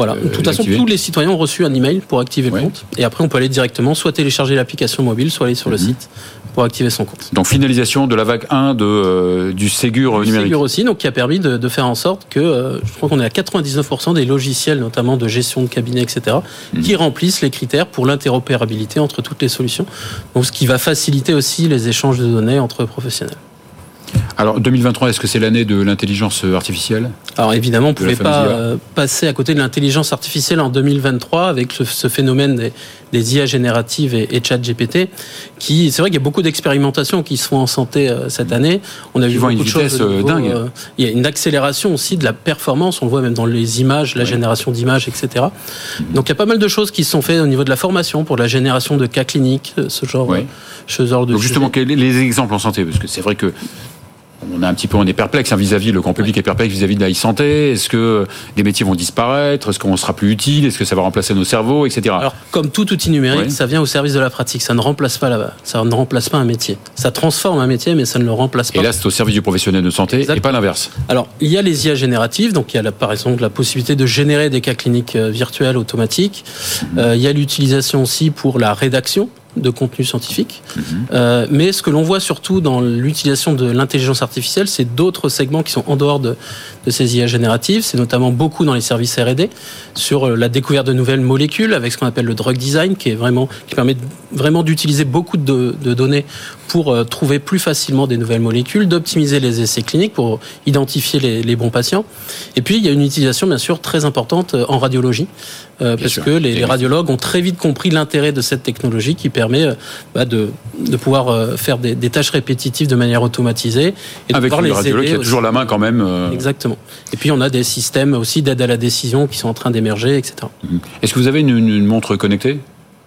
voilà. 0.06 0.20
de 0.20 0.28
toute 0.28 0.44
façon, 0.44 0.64
tous 0.64 0.86
les 0.86 0.96
citoyens 0.96 1.30
ont 1.30 1.36
reçu 1.36 1.64
un 1.64 1.74
email 1.74 2.00
pour 2.00 2.20
activer 2.20 2.50
le 2.50 2.60
compte, 2.60 2.86
et 2.96 3.04
après 3.04 3.22
on 3.22 3.28
peut 3.28 3.36
aller 3.36 3.48
directement 3.48 3.94
soit 3.94 4.12
télécharger 4.12 4.54
l'application 4.54 5.02
mobile, 5.02 5.30
soit 5.30 5.46
aller 5.46 5.54
sur 5.54 5.68
le 5.68 5.76
mhm. 5.76 5.82
site 5.82 6.08
pour 6.54 6.64
activer 6.64 6.90
son 6.90 7.04
compte. 7.04 7.30
Donc 7.32 7.46
finalisation 7.46 8.06
de 8.06 8.14
la 8.14 8.24
vague 8.24 8.46
1 8.50 8.74
de, 8.74 8.84
euh, 8.84 9.52
du 9.52 9.68
Ségur 9.68 10.18
numérique. 10.20 10.46
Ségur 10.46 10.60
aussi, 10.60 10.84
donc 10.84 10.98
qui 10.98 11.06
a 11.06 11.12
permis 11.12 11.38
de, 11.38 11.68
faire 11.68 11.86
en 11.86 11.94
sorte 11.94 12.26
que 12.30 12.40
euh, 12.40 12.78
je 12.84 12.92
crois 12.94 13.08
qu'on 13.08 13.20
est 13.20 13.24
à 13.24 13.28
99% 13.28 14.14
des 14.14 14.24
logiciels, 14.24 14.80
notamment 14.80 15.16
de 15.16 15.28
gestion 15.28 15.62
de 15.62 15.68
cabinet, 15.68 16.00
etc., 16.00 16.38
mhm. 16.74 16.82
qui 16.82 16.96
remplissent 16.96 17.42
les 17.42 17.50
critères 17.50 17.86
pour 17.86 18.06
l'interopérabilité 18.06 19.00
entre 19.00 19.22
toutes 19.22 19.42
les 19.42 19.48
solutions. 19.48 19.86
Donc 20.34 20.46
ce 20.46 20.52
qui 20.52 20.66
va 20.66 20.78
faciliter 20.78 21.34
aussi 21.34 21.68
les 21.68 21.88
échanges 21.88 22.18
de 22.18 22.26
données 22.26 22.58
entre 22.58 22.84
professionnels. 22.84 23.36
Alors 24.36 24.60
2023, 24.60 25.10
est-ce 25.10 25.20
que 25.20 25.26
c'est 25.26 25.38
l'année 25.38 25.64
de 25.64 25.80
l'intelligence 25.80 26.44
artificielle? 26.44 27.10
Alors 27.36 27.54
évidemment, 27.54 27.88
on 27.88 27.90
ne 27.90 27.94
pouvait 27.94 28.16
pas 28.16 28.44
euh, 28.44 28.76
passer 28.94 29.26
à 29.26 29.32
côté 29.32 29.54
de 29.54 29.58
l'intelligence 29.58 30.12
artificielle 30.12 30.60
en 30.60 30.68
2023 30.68 31.48
avec 31.48 31.72
ce, 31.72 32.08
phénomène 32.08 32.70
des, 33.12 33.34
IA 33.34 33.46
génératives 33.46 34.14
et, 34.14 34.40
chat 34.42 34.58
GPT. 34.58 35.08
Qui, 35.58 35.90
c'est 35.90 36.02
vrai 36.02 36.10
qu'il 36.10 36.18
y 36.18 36.22
a 36.22 36.24
beaucoup 36.24 36.42
d'expérimentations 36.42 37.22
qui 37.22 37.36
se 37.36 37.48
font 37.48 37.58
en 37.58 37.66
santé 37.66 38.08
euh, 38.08 38.28
cette 38.28 38.52
année. 38.52 38.80
On 39.14 39.22
a 39.22 39.28
vu 39.28 39.38
beaucoup 39.38 39.52
une 39.52 39.58
de 39.58 39.64
choses. 39.64 40.00
Euh, 40.00 40.22
dingue. 40.22 40.52
il 40.96 41.04
y 41.04 41.08
a 41.08 41.10
une 41.10 41.26
accélération 41.26 41.92
aussi 41.94 42.16
de 42.16 42.24
la 42.24 42.32
performance. 42.32 43.02
On 43.02 43.06
le 43.06 43.10
voit 43.10 43.22
même 43.22 43.34
dans 43.34 43.46
les 43.46 43.80
images, 43.80 44.14
la 44.14 44.24
génération 44.24 44.70
d'images, 44.70 45.08
etc. 45.08 45.46
Donc 46.14 46.26
il 46.26 46.30
y 46.30 46.32
a 46.32 46.36
pas 46.36 46.46
mal 46.46 46.58
de 46.58 46.68
choses 46.68 46.90
qui 46.90 47.04
se 47.04 47.10
sont 47.10 47.22
faites 47.22 47.40
au 47.40 47.46
niveau 47.46 47.64
de 47.64 47.70
la 47.70 47.76
formation 47.76 48.24
pour 48.24 48.36
la 48.36 48.46
génération 48.46 48.96
de 48.96 49.06
cas 49.06 49.24
cliniques, 49.24 49.74
ce 49.88 50.06
genre, 50.06 50.34
ce 50.86 51.06
genre 51.06 51.26
de. 51.26 51.32
Donc 51.32 51.42
justement, 51.42 51.70
les 51.74 52.18
exemples 52.20 52.54
en 52.54 52.58
santé, 52.58 52.84
parce 52.84 52.98
que 52.98 53.06
c'est 53.06 53.20
vrai 53.20 53.34
que 53.34 53.52
on 54.52 54.62
est 54.62 54.66
un 54.66 54.74
petit 54.74 54.86
peu 54.86 54.96
on 54.96 55.06
est 55.06 55.12
perplexe 55.12 55.52
hein, 55.52 55.56
vis-à-vis 55.56 55.92
le 55.92 56.00
grand 56.00 56.14
public 56.14 56.36
est 56.36 56.42
perplexe 56.42 56.72
vis-à-vis 56.72 56.96
de 56.96 57.00
la 57.00 57.10
e-santé. 57.10 57.72
Est-ce 57.72 57.88
que 57.88 58.26
les 58.56 58.62
métiers 58.62 58.84
vont 58.86 58.94
disparaître? 58.94 59.70
Est-ce 59.70 59.78
qu'on 59.78 59.96
sera 59.96 60.14
plus 60.14 60.30
utile? 60.30 60.66
Est-ce 60.66 60.78
que 60.78 60.84
ça 60.84 60.94
va 60.94 61.02
remplacer 61.02 61.34
nos 61.34 61.44
cerveaux, 61.44 61.86
etc. 61.86 62.14
Alors 62.18 62.34
comme 62.50 62.70
tout 62.70 62.92
outil 62.92 63.10
numérique, 63.10 63.50
ça 63.50 63.66
vient 63.66 63.80
au 63.80 63.86
service 63.86 64.14
de 64.14 64.20
la 64.20 64.30
pratique. 64.30 64.62
Ça 64.62 64.74
ne 64.74 64.80
remplace 64.80 65.18
pas 65.18 65.28
la, 65.28 65.54
ça 65.62 65.82
ne 65.84 65.94
remplace 65.94 66.28
pas 66.28 66.38
un 66.38 66.44
métier. 66.44 66.78
Ça 66.94 67.10
transforme 67.10 67.58
un 67.58 67.66
métier, 67.66 67.94
mais 67.94 68.04
ça 68.04 68.18
ne 68.18 68.24
le 68.24 68.32
remplace 68.32 68.72
pas. 68.72 68.80
Et 68.80 68.82
là, 68.82 68.92
c'est 68.92 69.06
au 69.06 69.10
service 69.10 69.34
du 69.34 69.42
professionnel 69.42 69.82
de 69.82 69.90
santé 69.90 70.26
et 70.28 70.40
pas 70.40 70.52
l'inverse. 70.52 70.90
Alors 71.08 71.28
il 71.40 71.48
y 71.48 71.58
a 71.58 71.62
les 71.62 71.86
IA 71.86 71.94
génératives, 71.94 72.52
donc 72.52 72.72
il 72.72 72.76
y 72.76 72.80
a 72.80 72.82
la, 72.82 72.92
par 72.92 73.12
exemple 73.12 73.42
la 73.42 73.50
possibilité 73.50 73.96
de 73.96 74.06
générer 74.06 74.50
des 74.50 74.60
cas 74.60 74.74
cliniques 74.74 75.16
euh, 75.16 75.30
virtuels 75.30 75.76
automatiques. 75.76 76.44
Euh, 76.96 77.14
il 77.14 77.20
y 77.20 77.26
a 77.26 77.32
l'utilisation 77.32 78.02
aussi 78.02 78.30
pour 78.30 78.58
la 78.58 78.74
rédaction 78.74 79.28
de 79.56 79.70
contenu 79.70 80.04
scientifique. 80.04 80.62
Mhm. 80.76 80.82
Euh, 81.12 81.46
mais 81.50 81.72
ce 81.72 81.82
que 81.82 81.90
l'on 81.90 82.02
voit 82.02 82.20
surtout 82.20 82.60
dans 82.60 82.80
l'utilisation 82.80 83.52
de 83.52 83.70
l'intelligence 83.70 84.22
artificielle, 84.22 84.68
c'est 84.68 84.94
d'autres 84.94 85.28
segments 85.28 85.62
qui 85.62 85.72
sont 85.72 85.84
en 85.86 85.96
dehors 85.96 86.20
de, 86.20 86.36
ces 86.90 87.16
IA 87.16 87.26
génératives. 87.26 87.82
C'est 87.82 87.98
notamment 87.98 88.30
beaucoup 88.30 88.64
dans 88.64 88.74
les 88.74 88.80
services 88.80 89.18
R&D 89.18 89.50
sur 89.94 90.26
euh, 90.28 90.36
la 90.36 90.48
découverte 90.48 90.86
de 90.86 90.92
nouvelles 90.92 91.20
molécules 91.20 91.74
avec 91.74 91.92
ce 91.92 91.98
qu'on 91.98 92.06
appelle 92.06 92.26
le 92.26 92.34
drug 92.34 92.56
design, 92.56 92.96
qui 92.96 93.10
est 93.10 93.14
vraiment 93.14 93.48
qui 93.68 93.74
permet 93.74 93.96
vraiment 94.32 94.62
d'utiliser 94.62 95.04
beaucoup 95.04 95.36
de, 95.36 95.74
données 95.94 96.24
pour 96.68 96.92
euh, 96.92 97.04
trouver 97.04 97.38
plus 97.38 97.58
facilement 97.58 98.06
des 98.06 98.16
nouvelles 98.16 98.40
molécules, 98.40 98.86
d'optimiser 98.86 99.40
les 99.40 99.60
essais 99.60 99.82
cliniques 99.82 100.12
pour 100.12 100.40
identifier 100.66 101.18
les, 101.18 101.42
les, 101.42 101.56
bons 101.56 101.70
patients. 101.70 102.04
Et 102.56 102.62
puis 102.62 102.76
il 102.76 102.84
y 102.84 102.88
a 102.88 102.92
une 102.92 103.02
utilisation 103.02 103.46
bien 103.46 103.58
sûr 103.58 103.80
très 103.80 104.04
importante 104.04 104.54
en 104.68 104.78
radiologie 104.78 105.26
euh, 105.82 105.96
parce 105.96 106.18
que 106.18 106.30
les, 106.30 106.64
radiologues 106.64 107.08
ont 107.08 107.16
très 107.16 107.40
vite 107.40 107.56
compris 107.56 107.90
l'intérêt 107.90 108.32
de 108.32 108.40
cette 108.42 108.62
technologie 108.62 109.14
qui 109.14 109.30
permet 109.30 109.64
euh, 109.64 109.74
bah, 110.14 110.26
de, 110.26 110.50
de, 110.78 110.96
pouvoir 110.98 111.28
euh, 111.28 111.56
faire 111.56 111.78
des, 111.78 111.94
des, 111.94 112.10
tâches 112.10 112.30
répétitives 112.30 112.86
de 112.86 112.96
manière 112.96 113.22
automatisée. 113.22 113.94
Et 114.28 114.34
Avec 114.34 114.54
le 114.54 114.72
radiologue 114.72 115.06
qui 115.06 115.14
a 115.14 115.18
toujours 115.18 115.40
la 115.40 115.52
main 115.52 115.64
quand 115.64 115.78
même. 115.78 116.06
Exactement. 116.32 116.76
Et 117.12 117.16
puis 117.16 117.30
on 117.30 117.40
a 117.40 117.50
des 117.50 117.62
systèmes 117.62 118.14
aussi 118.14 118.42
d'aide 118.42 118.60
à 118.62 118.66
la 118.66 118.76
décision 118.76 119.26
qui 119.26 119.38
sont 119.38 119.48
en 119.48 119.54
train 119.54 119.70
d'émerger, 119.70 120.16
etc. 120.16 120.36
Mhm. 120.64 120.80
Est-ce 121.02 121.14
que 121.14 121.18
vous 121.18 121.28
avez 121.28 121.40
une, 121.40 121.86
montre 121.86 122.16
connectée 122.16 122.60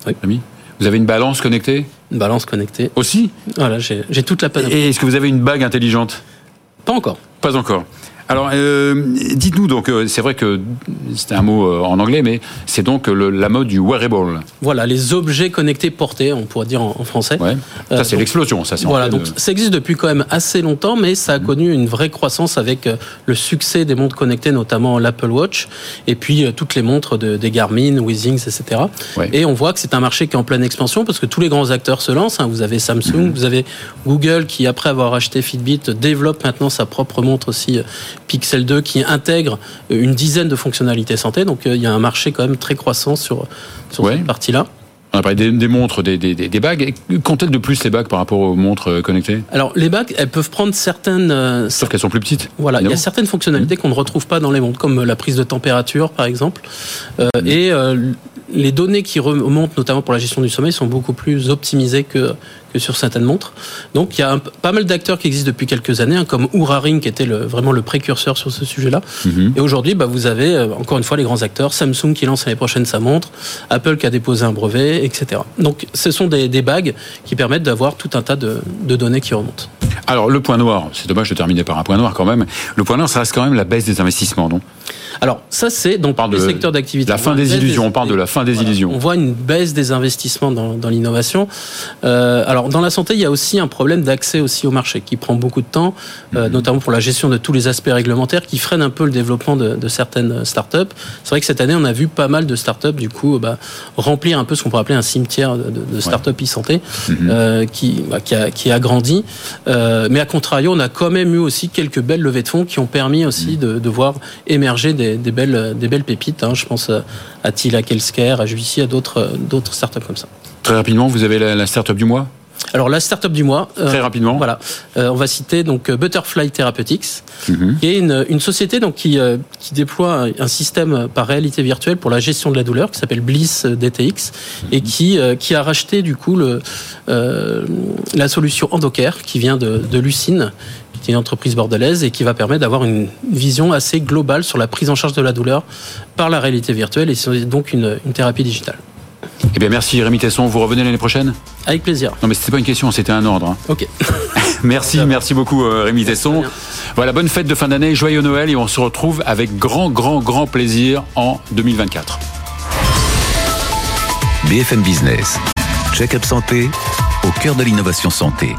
Oui. 0.08 0.16
Ami 0.24 0.42
vous 0.80 0.88
avez 0.88 0.98
une 0.98 1.06
balance 1.06 1.40
connectée? 1.40 1.86
Une 2.12 2.18
balance 2.18 2.46
connectée. 2.46 2.90
Aussi? 2.96 3.30
Voilà, 3.56 3.78
j'ai 3.80 4.24
toute 4.24 4.42
la 4.42 4.50
panoplie. 4.50 4.76
Et 4.76 4.90
est-ce 4.90 5.00
que 5.00 5.06
vous 5.06 5.16
avez 5.16 5.30
une 5.30 5.40
bague 5.40 5.64
intelligente? 5.64 6.24
Pas 6.84 6.94
encore. 6.94 7.18
Pas 7.42 7.56
encore. 7.56 7.86
Alors, 8.30 8.50
euh, 8.54 9.04
dites-nous 9.36 9.68
donc, 9.68 9.90
euh, 9.90 10.08
c'est 10.08 10.22
vrai 10.22 10.34
que 10.34 10.60
c'était 11.16 11.36
un 11.36 11.42
mot 11.42 11.68
euh, 11.68 11.82
en 11.82 12.00
anglais, 12.00 12.22
mais 12.22 12.40
c'est 12.66 12.84
donc 12.84 13.08
la 13.08 13.50
mode 13.50 13.68
du 13.68 13.80
wearable. 13.80 14.40
Voilà, 14.62 14.86
les 14.86 15.14
objets 15.14 15.50
connectés 15.50 15.92
portés, 15.92 16.32
on 16.32 16.44
pourrait 16.44 16.66
dire 16.66 16.82
en, 16.82 17.04
français. 17.04 17.38
Ouais. 17.40 17.58
Ça, 17.90 18.04
c'est 18.04 18.16
l'explosion, 18.16 18.64
ça. 18.64 18.76
Voilà, 18.84 19.10
donc 19.10 19.24
ça 19.36 19.52
existe 19.52 19.72
depuis 19.72 19.96
quand 19.96 20.08
même 20.08 20.26
assez 20.30 20.62
longtemps, 20.62 20.96
mais 20.96 21.16
ça 21.16 21.34
a 21.34 21.40
mmh. 21.40 21.44
connu 21.44 21.74
une 21.74 21.88
vraie 21.88 22.10
croissance 22.10 22.58
avec 22.58 22.88
le 23.26 23.36
succès 23.36 23.84
des 23.84 23.96
montres 23.96 24.16
connectées, 24.16 24.52
notamment 24.52 25.00
l'Apple 25.00 25.30
Watch, 25.30 25.68
et 26.08 26.16
puis 26.16 26.46
toutes 26.56 26.76
les 26.76 26.82
montres 26.82 27.18
de, 27.18 27.36
des 27.36 27.52
Garmin, 27.52 27.98
Withings, 27.98 28.42
etc. 28.42 28.82
Et 29.34 29.46
on 29.46 29.54
voit 29.54 29.74
que 29.74 29.80
c'est 29.80 29.94
un 29.94 30.00
marché 30.00 30.28
qui 30.28 30.36
est 30.36 30.40
en 30.40 30.44
pleine 30.44 30.64
expansion 30.64 31.04
parce 31.04 31.20
que 31.20 31.26
tous 31.26 31.42
les 31.42 31.50
grands 31.50 31.72
acteurs 31.72 32.02
se 32.02 32.12
lancent. 32.12 32.40
Hein. 32.40 32.48
Vous 32.48 32.62
avez 32.62 32.80
Samsung, 32.80 33.28
mmh. 33.28 33.32
vous 33.32 33.44
avez 33.44 33.66
Google 34.08 34.46
qui, 34.46 34.66
après 34.66 34.90
avoir 34.90 35.14
acheté 35.14 35.42
Fitbit, 35.42 35.82
développe 36.00 36.44
maintenant 36.44 36.70
sa 36.70 36.86
propre 36.86 37.22
montre 37.22 37.50
aussi 37.50 37.80
Pixel 38.28 38.66
2 38.66 38.82
qui 38.82 39.04
intègre 39.04 39.60
une 39.90 40.14
dizaine 40.14 40.48
de 40.48 40.56
fonctionnalités 40.56 41.18
santé. 41.18 41.46
Donc 41.46 41.62
il 41.66 41.76
y 41.76 41.86
a 41.86 41.94
un 41.94 42.00
marché 42.00 42.32
quand 42.32 42.44
même 42.44 42.58
très 42.58 42.76
croissant 42.76 43.16
sur, 43.16 43.48
sur 43.92 44.08
cette 44.08 44.26
partie-là. 44.26 44.68
On 45.16 45.20
a 45.20 45.22
parlé 45.22 45.52
des, 45.52 45.68
montres, 45.68 46.02
des, 46.02 46.18
des, 46.18 46.34
des 46.34 46.60
bagues. 46.60 46.96
Qu'ont-elles 47.24 47.52
de 47.52 47.58
plus 47.60 47.84
les 47.84 47.92
bagues 47.92 48.08
par 48.08 48.18
rapport 48.18 48.40
aux 48.40 48.56
montres 48.56 48.88
euh, 48.88 49.02
connectées? 49.04 49.44
Alors 49.52 49.72
les 49.76 49.90
bagues, 49.90 50.16
elles 50.18 50.30
peuvent 50.30 50.50
prendre 50.50 50.74
certaines. 50.74 51.30
Euh, 51.30 51.70
Sauf 51.70 51.88
qu'elles 51.88 52.00
sont 52.00 52.10
plus 52.10 52.20
petites. 52.20 52.50
Voilà, 52.58 52.82
il 52.82 52.90
y 52.90 52.94
a 52.94 52.98
certaines 52.98 53.28
fonctionnalités 53.28 53.76
mmh. 53.76 53.78
qu'on 53.78 53.90
ne 53.90 53.94
retrouve 53.94 54.26
pas 54.26 54.40
dans 54.40 54.50
les 54.50 54.60
montres, 54.60 54.80
comme 54.80 55.04
la 55.04 55.16
prise 55.16 55.36
de 55.36 55.44
température 55.44 56.10
par 56.10 56.26
exemple. 56.26 56.64
Euh, 57.20 57.30
mmh. 57.40 57.48
Et 57.48 57.72
les 58.52 58.72
données 58.72 59.04
qui 59.04 59.20
remontent, 59.20 59.74
notamment 59.78 60.02
pour 60.02 60.14
la 60.14 60.20
gestion 60.20 60.42
du 60.42 60.50
sommeil, 60.50 60.72
sont 60.72 60.86
beaucoup 60.86 61.14
plus 61.14 61.50
optimisées 61.50 62.04
que, 62.04 62.34
que 62.74 62.80
sur 62.80 62.98
certaines 62.98 63.24
montres. 63.24 63.54
Donc 63.94 64.18
il 64.18 64.22
y 64.22 64.24
a 64.24 64.40
pas 64.62 64.72
mal 64.72 64.86
d'acteurs 64.86 65.20
qui 65.20 65.28
existent 65.28 65.48
depuis 65.48 65.68
quelques 65.68 66.02
années, 66.02 66.16
hein, 66.16 66.26
comme 66.26 66.48
Oura 66.54 66.80
Ring 66.80 67.02
qui 67.02 67.08
était 67.08 67.26
le, 67.26 67.38
vraiment 67.38 67.72
le 67.72 67.82
précurseur 67.82 68.38
sur 68.38 68.52
ce 68.52 68.66
sujet-là. 68.66 69.02
Mhm. 69.26 69.54
Et 69.56 69.62
aujourd'hui, 69.62 69.94
bah, 69.96 70.06
vous 70.06 70.26
avez 70.26 70.56
euh, 70.56 70.74
encore 70.74 70.98
une 70.98 71.04
fois 71.04 71.18
les 71.18 71.24
grands 71.24 71.44
acteurs, 71.44 71.74
Samsung 71.74 72.14
qui 72.14 72.26
lance 72.26 72.46
l'année 72.46 72.56
prochaine 72.56 72.86
sa 72.86 73.00
montre, 73.00 73.30
Apple 73.70 73.98
qui 73.98 74.06
a 74.06 74.10
déposé 74.10 74.44
un 74.44 74.52
brevet, 74.52 75.06
etc. 75.06 75.42
Donc 75.60 75.88
ce 75.94 76.12
sont 76.12 76.28
des, 76.28 76.50
des 76.50 76.62
bagues 76.62 76.96
qui 77.26 77.36
permettent 77.36 77.64
d'avoir 77.64 77.96
tout 77.96 78.10
un 78.14 78.22
tas 78.22 78.36
de, 78.36 78.62
de 78.84 78.96
données 78.96 79.22
qui 79.22 79.34
remontent. 79.34 79.66
Alors 80.08 80.30
le 80.30 80.42
point 80.42 80.58
noir, 80.58 80.90
c'est 80.94 81.08
dommage 81.08 81.30
de 81.30 81.36
terminer 81.36 81.64
par 81.64 81.78
un 81.78 81.84
point 81.84 81.98
noir 81.98 82.14
quand 82.14 82.26
même. 82.26 82.46
Le 82.76 82.84
point 82.84 82.98
noir, 82.98 83.10
ça 83.10 83.20
reste 83.20 83.34
quand 83.34 83.44
même 83.44 83.54
la 83.54 83.64
baisse 83.64 83.86
des 83.86 84.02
investissements, 84.02 84.50
non? 84.50 84.62
Alors 85.22 85.42
ça 85.50 85.70
c'est 85.70 85.98
donc 85.98 86.18
le 86.32 86.40
secteur 86.40 86.72
d'activité. 86.72 87.12
La 87.12 87.18
fin 87.18 87.36
des 87.36 87.56
illusions. 87.56 87.86
on 87.86 87.92
parle 87.92 88.10
de 88.10 88.16
la 88.16 88.26
fin 88.26 88.44
des 88.44 88.62
illusions. 88.62 88.92
On 88.94 88.98
voit 88.98 89.16
une 89.16 89.34
baisse 89.34 89.74
des 89.74 89.92
investissements 89.92 90.52
dans, 90.52 90.74
dans 90.74 90.90
l'innovation. 90.90 91.48
Euh, 92.04 92.44
alors 92.48 92.70
dans 92.70 92.82
la 92.82 92.90
santé, 92.90 93.14
il 93.14 93.20
y 93.20 93.26
a 93.26 93.32
aussi 93.32 93.60
un 93.60 93.68
problème 93.68 94.04
d'accès 94.04 94.40
aussi 94.40 94.68
au 94.68 94.72
marché 94.72 95.02
qui 95.02 95.16
prend 95.16 95.36
beaucoup 95.36 95.62
de 95.62 95.68
temps, 95.68 95.94
euh, 96.36 96.48
mhm. 96.48 96.54
notamment 96.54 96.80
pour 96.80 96.92
la 96.92 97.00
gestion 97.00 97.30
de 97.30 97.38
tous 97.38 97.54
les 97.54 97.68
aspects 97.68 97.92
réglementaires, 97.92 98.46
qui 98.46 98.58
freine 98.58 98.82
un 98.82 98.90
peu 98.90 99.06
le 99.06 99.12
développement 99.12 99.56
de, 99.56 99.76
de 99.76 99.88
certaines 99.88 100.46
startups. 100.46 100.78
C'est 101.24 101.30
vrai 101.30 101.40
que 101.40 101.46
cette 101.46 101.62
année, 101.62 101.76
on 101.76 101.86
a 101.86 101.94
vu 101.94 102.08
pas 102.08 102.28
mal 102.28 102.46
de 102.46 102.56
startups 102.56 102.94
du 102.94 103.10
coup 103.10 103.40
bah, 103.40 103.58
remplir 103.98 104.40
un 104.40 104.46
peu 104.46 104.56
ce 104.56 104.64
qu'on 104.64 104.70
pourrait 104.70 104.82
appeler 104.82 104.98
un 104.98 105.02
cimetière 105.02 105.56
de, 105.58 105.72
de 105.72 106.00
startups 106.00 106.44
e-santé 106.44 106.82
mhm. 107.08 107.18
euh, 107.30 107.66
qui, 107.66 108.04
bah, 108.10 108.20
qui, 108.20 108.36
a, 108.36 108.52
qui 108.52 108.72
a 108.72 108.80
grandi. 108.80 109.24
Euh, 109.68 109.83
mais 110.10 110.20
à 110.20 110.26
contrario, 110.26 110.74
on 110.74 110.80
a 110.80 110.90
quand 110.90 111.10
même 111.10 111.34
eu 111.34 111.40
aussi 111.40 111.70
quelques 111.70 112.02
belles 112.02 112.22
levées 112.22 112.44
de 112.44 112.48
fonds 112.48 112.66
qui 112.66 112.80
ont 112.80 112.86
permis 112.86 113.26
aussi 113.26 113.58
de, 113.58 113.90
voir 113.90 114.16
émerger 114.48 114.94
des 114.94 115.32
belles, 115.32 116.04
pépites. 116.06 116.44
Hein. 116.44 116.54
Je 116.54 116.66
pense 116.66 116.92
à 117.44 117.52
Tila 117.52 117.82
Kelsker, 117.82 118.36
à 118.40 118.46
Juicy, 118.46 118.82
à 118.82 118.88
d'autres 118.88 119.74
startups 119.74 120.02
comme 120.06 120.18
ça. 120.18 120.28
Très 120.64 120.76
rapidement, 120.76 121.08
vous 121.08 121.24
avez 121.24 121.40
la, 121.40 121.68
startup 121.68 121.98
du 121.98 122.06
mois? 122.06 122.28
Alors 122.74 122.90
la 122.90 123.00
startup 123.00 123.32
du 123.32 123.44
mois. 123.44 123.70
Euh, 123.78 123.88
Très 123.88 124.00
rapidement. 124.00 124.38
Voilà, 124.38 124.60
euh, 124.98 125.10
on 125.10 125.16
va 125.16 125.28
citer 125.28 125.64
donc 125.64 125.92
Butterfly 125.92 126.52
Therapeutics, 126.52 127.24
mhm. 127.48 127.78
qui 127.80 127.88
est 127.88 127.98
une, 127.98 128.26
une, 128.30 128.40
société 128.40 128.80
donc 128.80 128.96
qui, 128.96 129.20
euh, 129.20 129.38
qui 129.60 129.74
déploie 129.74 130.28
un, 130.40 130.48
système 130.48 131.08
par 131.14 131.28
réalité 131.28 131.62
virtuelle 131.62 131.98
pour 131.98 132.10
la 132.10 132.20
gestion 132.20 132.52
de 132.52 132.56
la 132.56 132.64
douleur 132.64 132.92
qui 132.92 133.00
s'appelle 133.00 133.22
Bliss 133.22 133.66
DTX 133.66 134.32
et 134.72 134.78
mhm. 134.78 134.82
qui 134.82 135.20
qui 135.40 135.56
a 135.56 135.64
racheté 135.64 136.02
du 136.02 136.16
coup 136.16 136.36
le 136.36 136.62
la 137.08 138.28
solution 138.28 138.68
Endocare 138.72 139.22
qui 139.22 139.40
vient 139.40 139.58
de, 139.58 139.78
de 139.78 140.00
Lucine 140.00 140.52
qui 141.02 141.12
est 141.12 141.14
une 141.14 141.20
entreprise 141.20 141.56
bordelaise 141.56 142.04
et 142.04 142.12
qui 142.12 142.24
va 142.24 142.34
permettre 142.34 142.62
d'avoir 142.62 142.86
une 142.86 143.08
vision 143.30 143.74
assez 143.74 144.00
globale 144.00 144.44
sur 144.44 144.58
la 144.58 144.68
prise 144.68 144.90
en 144.90 144.96
charge 144.96 145.14
de 145.14 145.22
la 145.22 145.34
douleur 145.34 145.64
par 146.16 146.30
la 146.30 146.40
réalité 146.40 146.72
virtuelle 146.72 147.10
et 147.10 147.46
donc 147.46 147.74
une, 147.74 147.98
une 148.06 148.14
thérapie 148.14 148.44
digitale. 148.44 148.78
Eh 149.56 149.60
bien, 149.60 149.70
merci 149.70 150.02
Rémi 150.02 150.20
Tesson. 150.20 150.48
Vous 150.48 150.60
revenez 150.60 150.84
l'année 150.84 150.98
prochaine? 150.98 151.34
Avec 151.66 151.84
plaisir. 151.84 152.12
Non, 152.22 152.28
mais 152.28 152.34
c'était 152.34 152.52
pas 152.52 152.58
une 152.60 152.66
question, 152.66 152.92
c'était 152.92 153.12
un 153.12 153.26
ordre. 153.26 153.48
Hein. 153.48 153.58
Ok. 153.68 153.88
merci, 154.64 155.00
merci 155.06 155.34
beaucoup 155.34 155.64
euh, 155.64 155.84
Rémi 155.84 156.06
Tesson. 156.06 156.44
Voilà, 156.96 157.12
bonne 157.12 157.30
fête 157.30 157.48
de 157.48 157.56
fin 157.56 157.68
d'année, 157.68 157.96
joyeux 157.96 158.22
Noël 158.22 158.50
et 158.50 158.56
on 158.56 158.68
se 158.68 158.80
retrouve 158.80 159.22
avec 159.26 159.58
grand, 159.58 159.90
grand, 159.90 160.20
grand 160.20 160.48
plaisir 160.48 161.04
en 161.16 161.40
2024. 161.52 162.20
BFM 164.50 164.82
Business. 164.82 165.40
Check-up 165.94 166.26
santé 166.26 166.70
au 167.24 167.40
cœur 167.40 167.56
de 167.56 167.64
l'innovation 167.64 168.10
santé. 168.10 168.56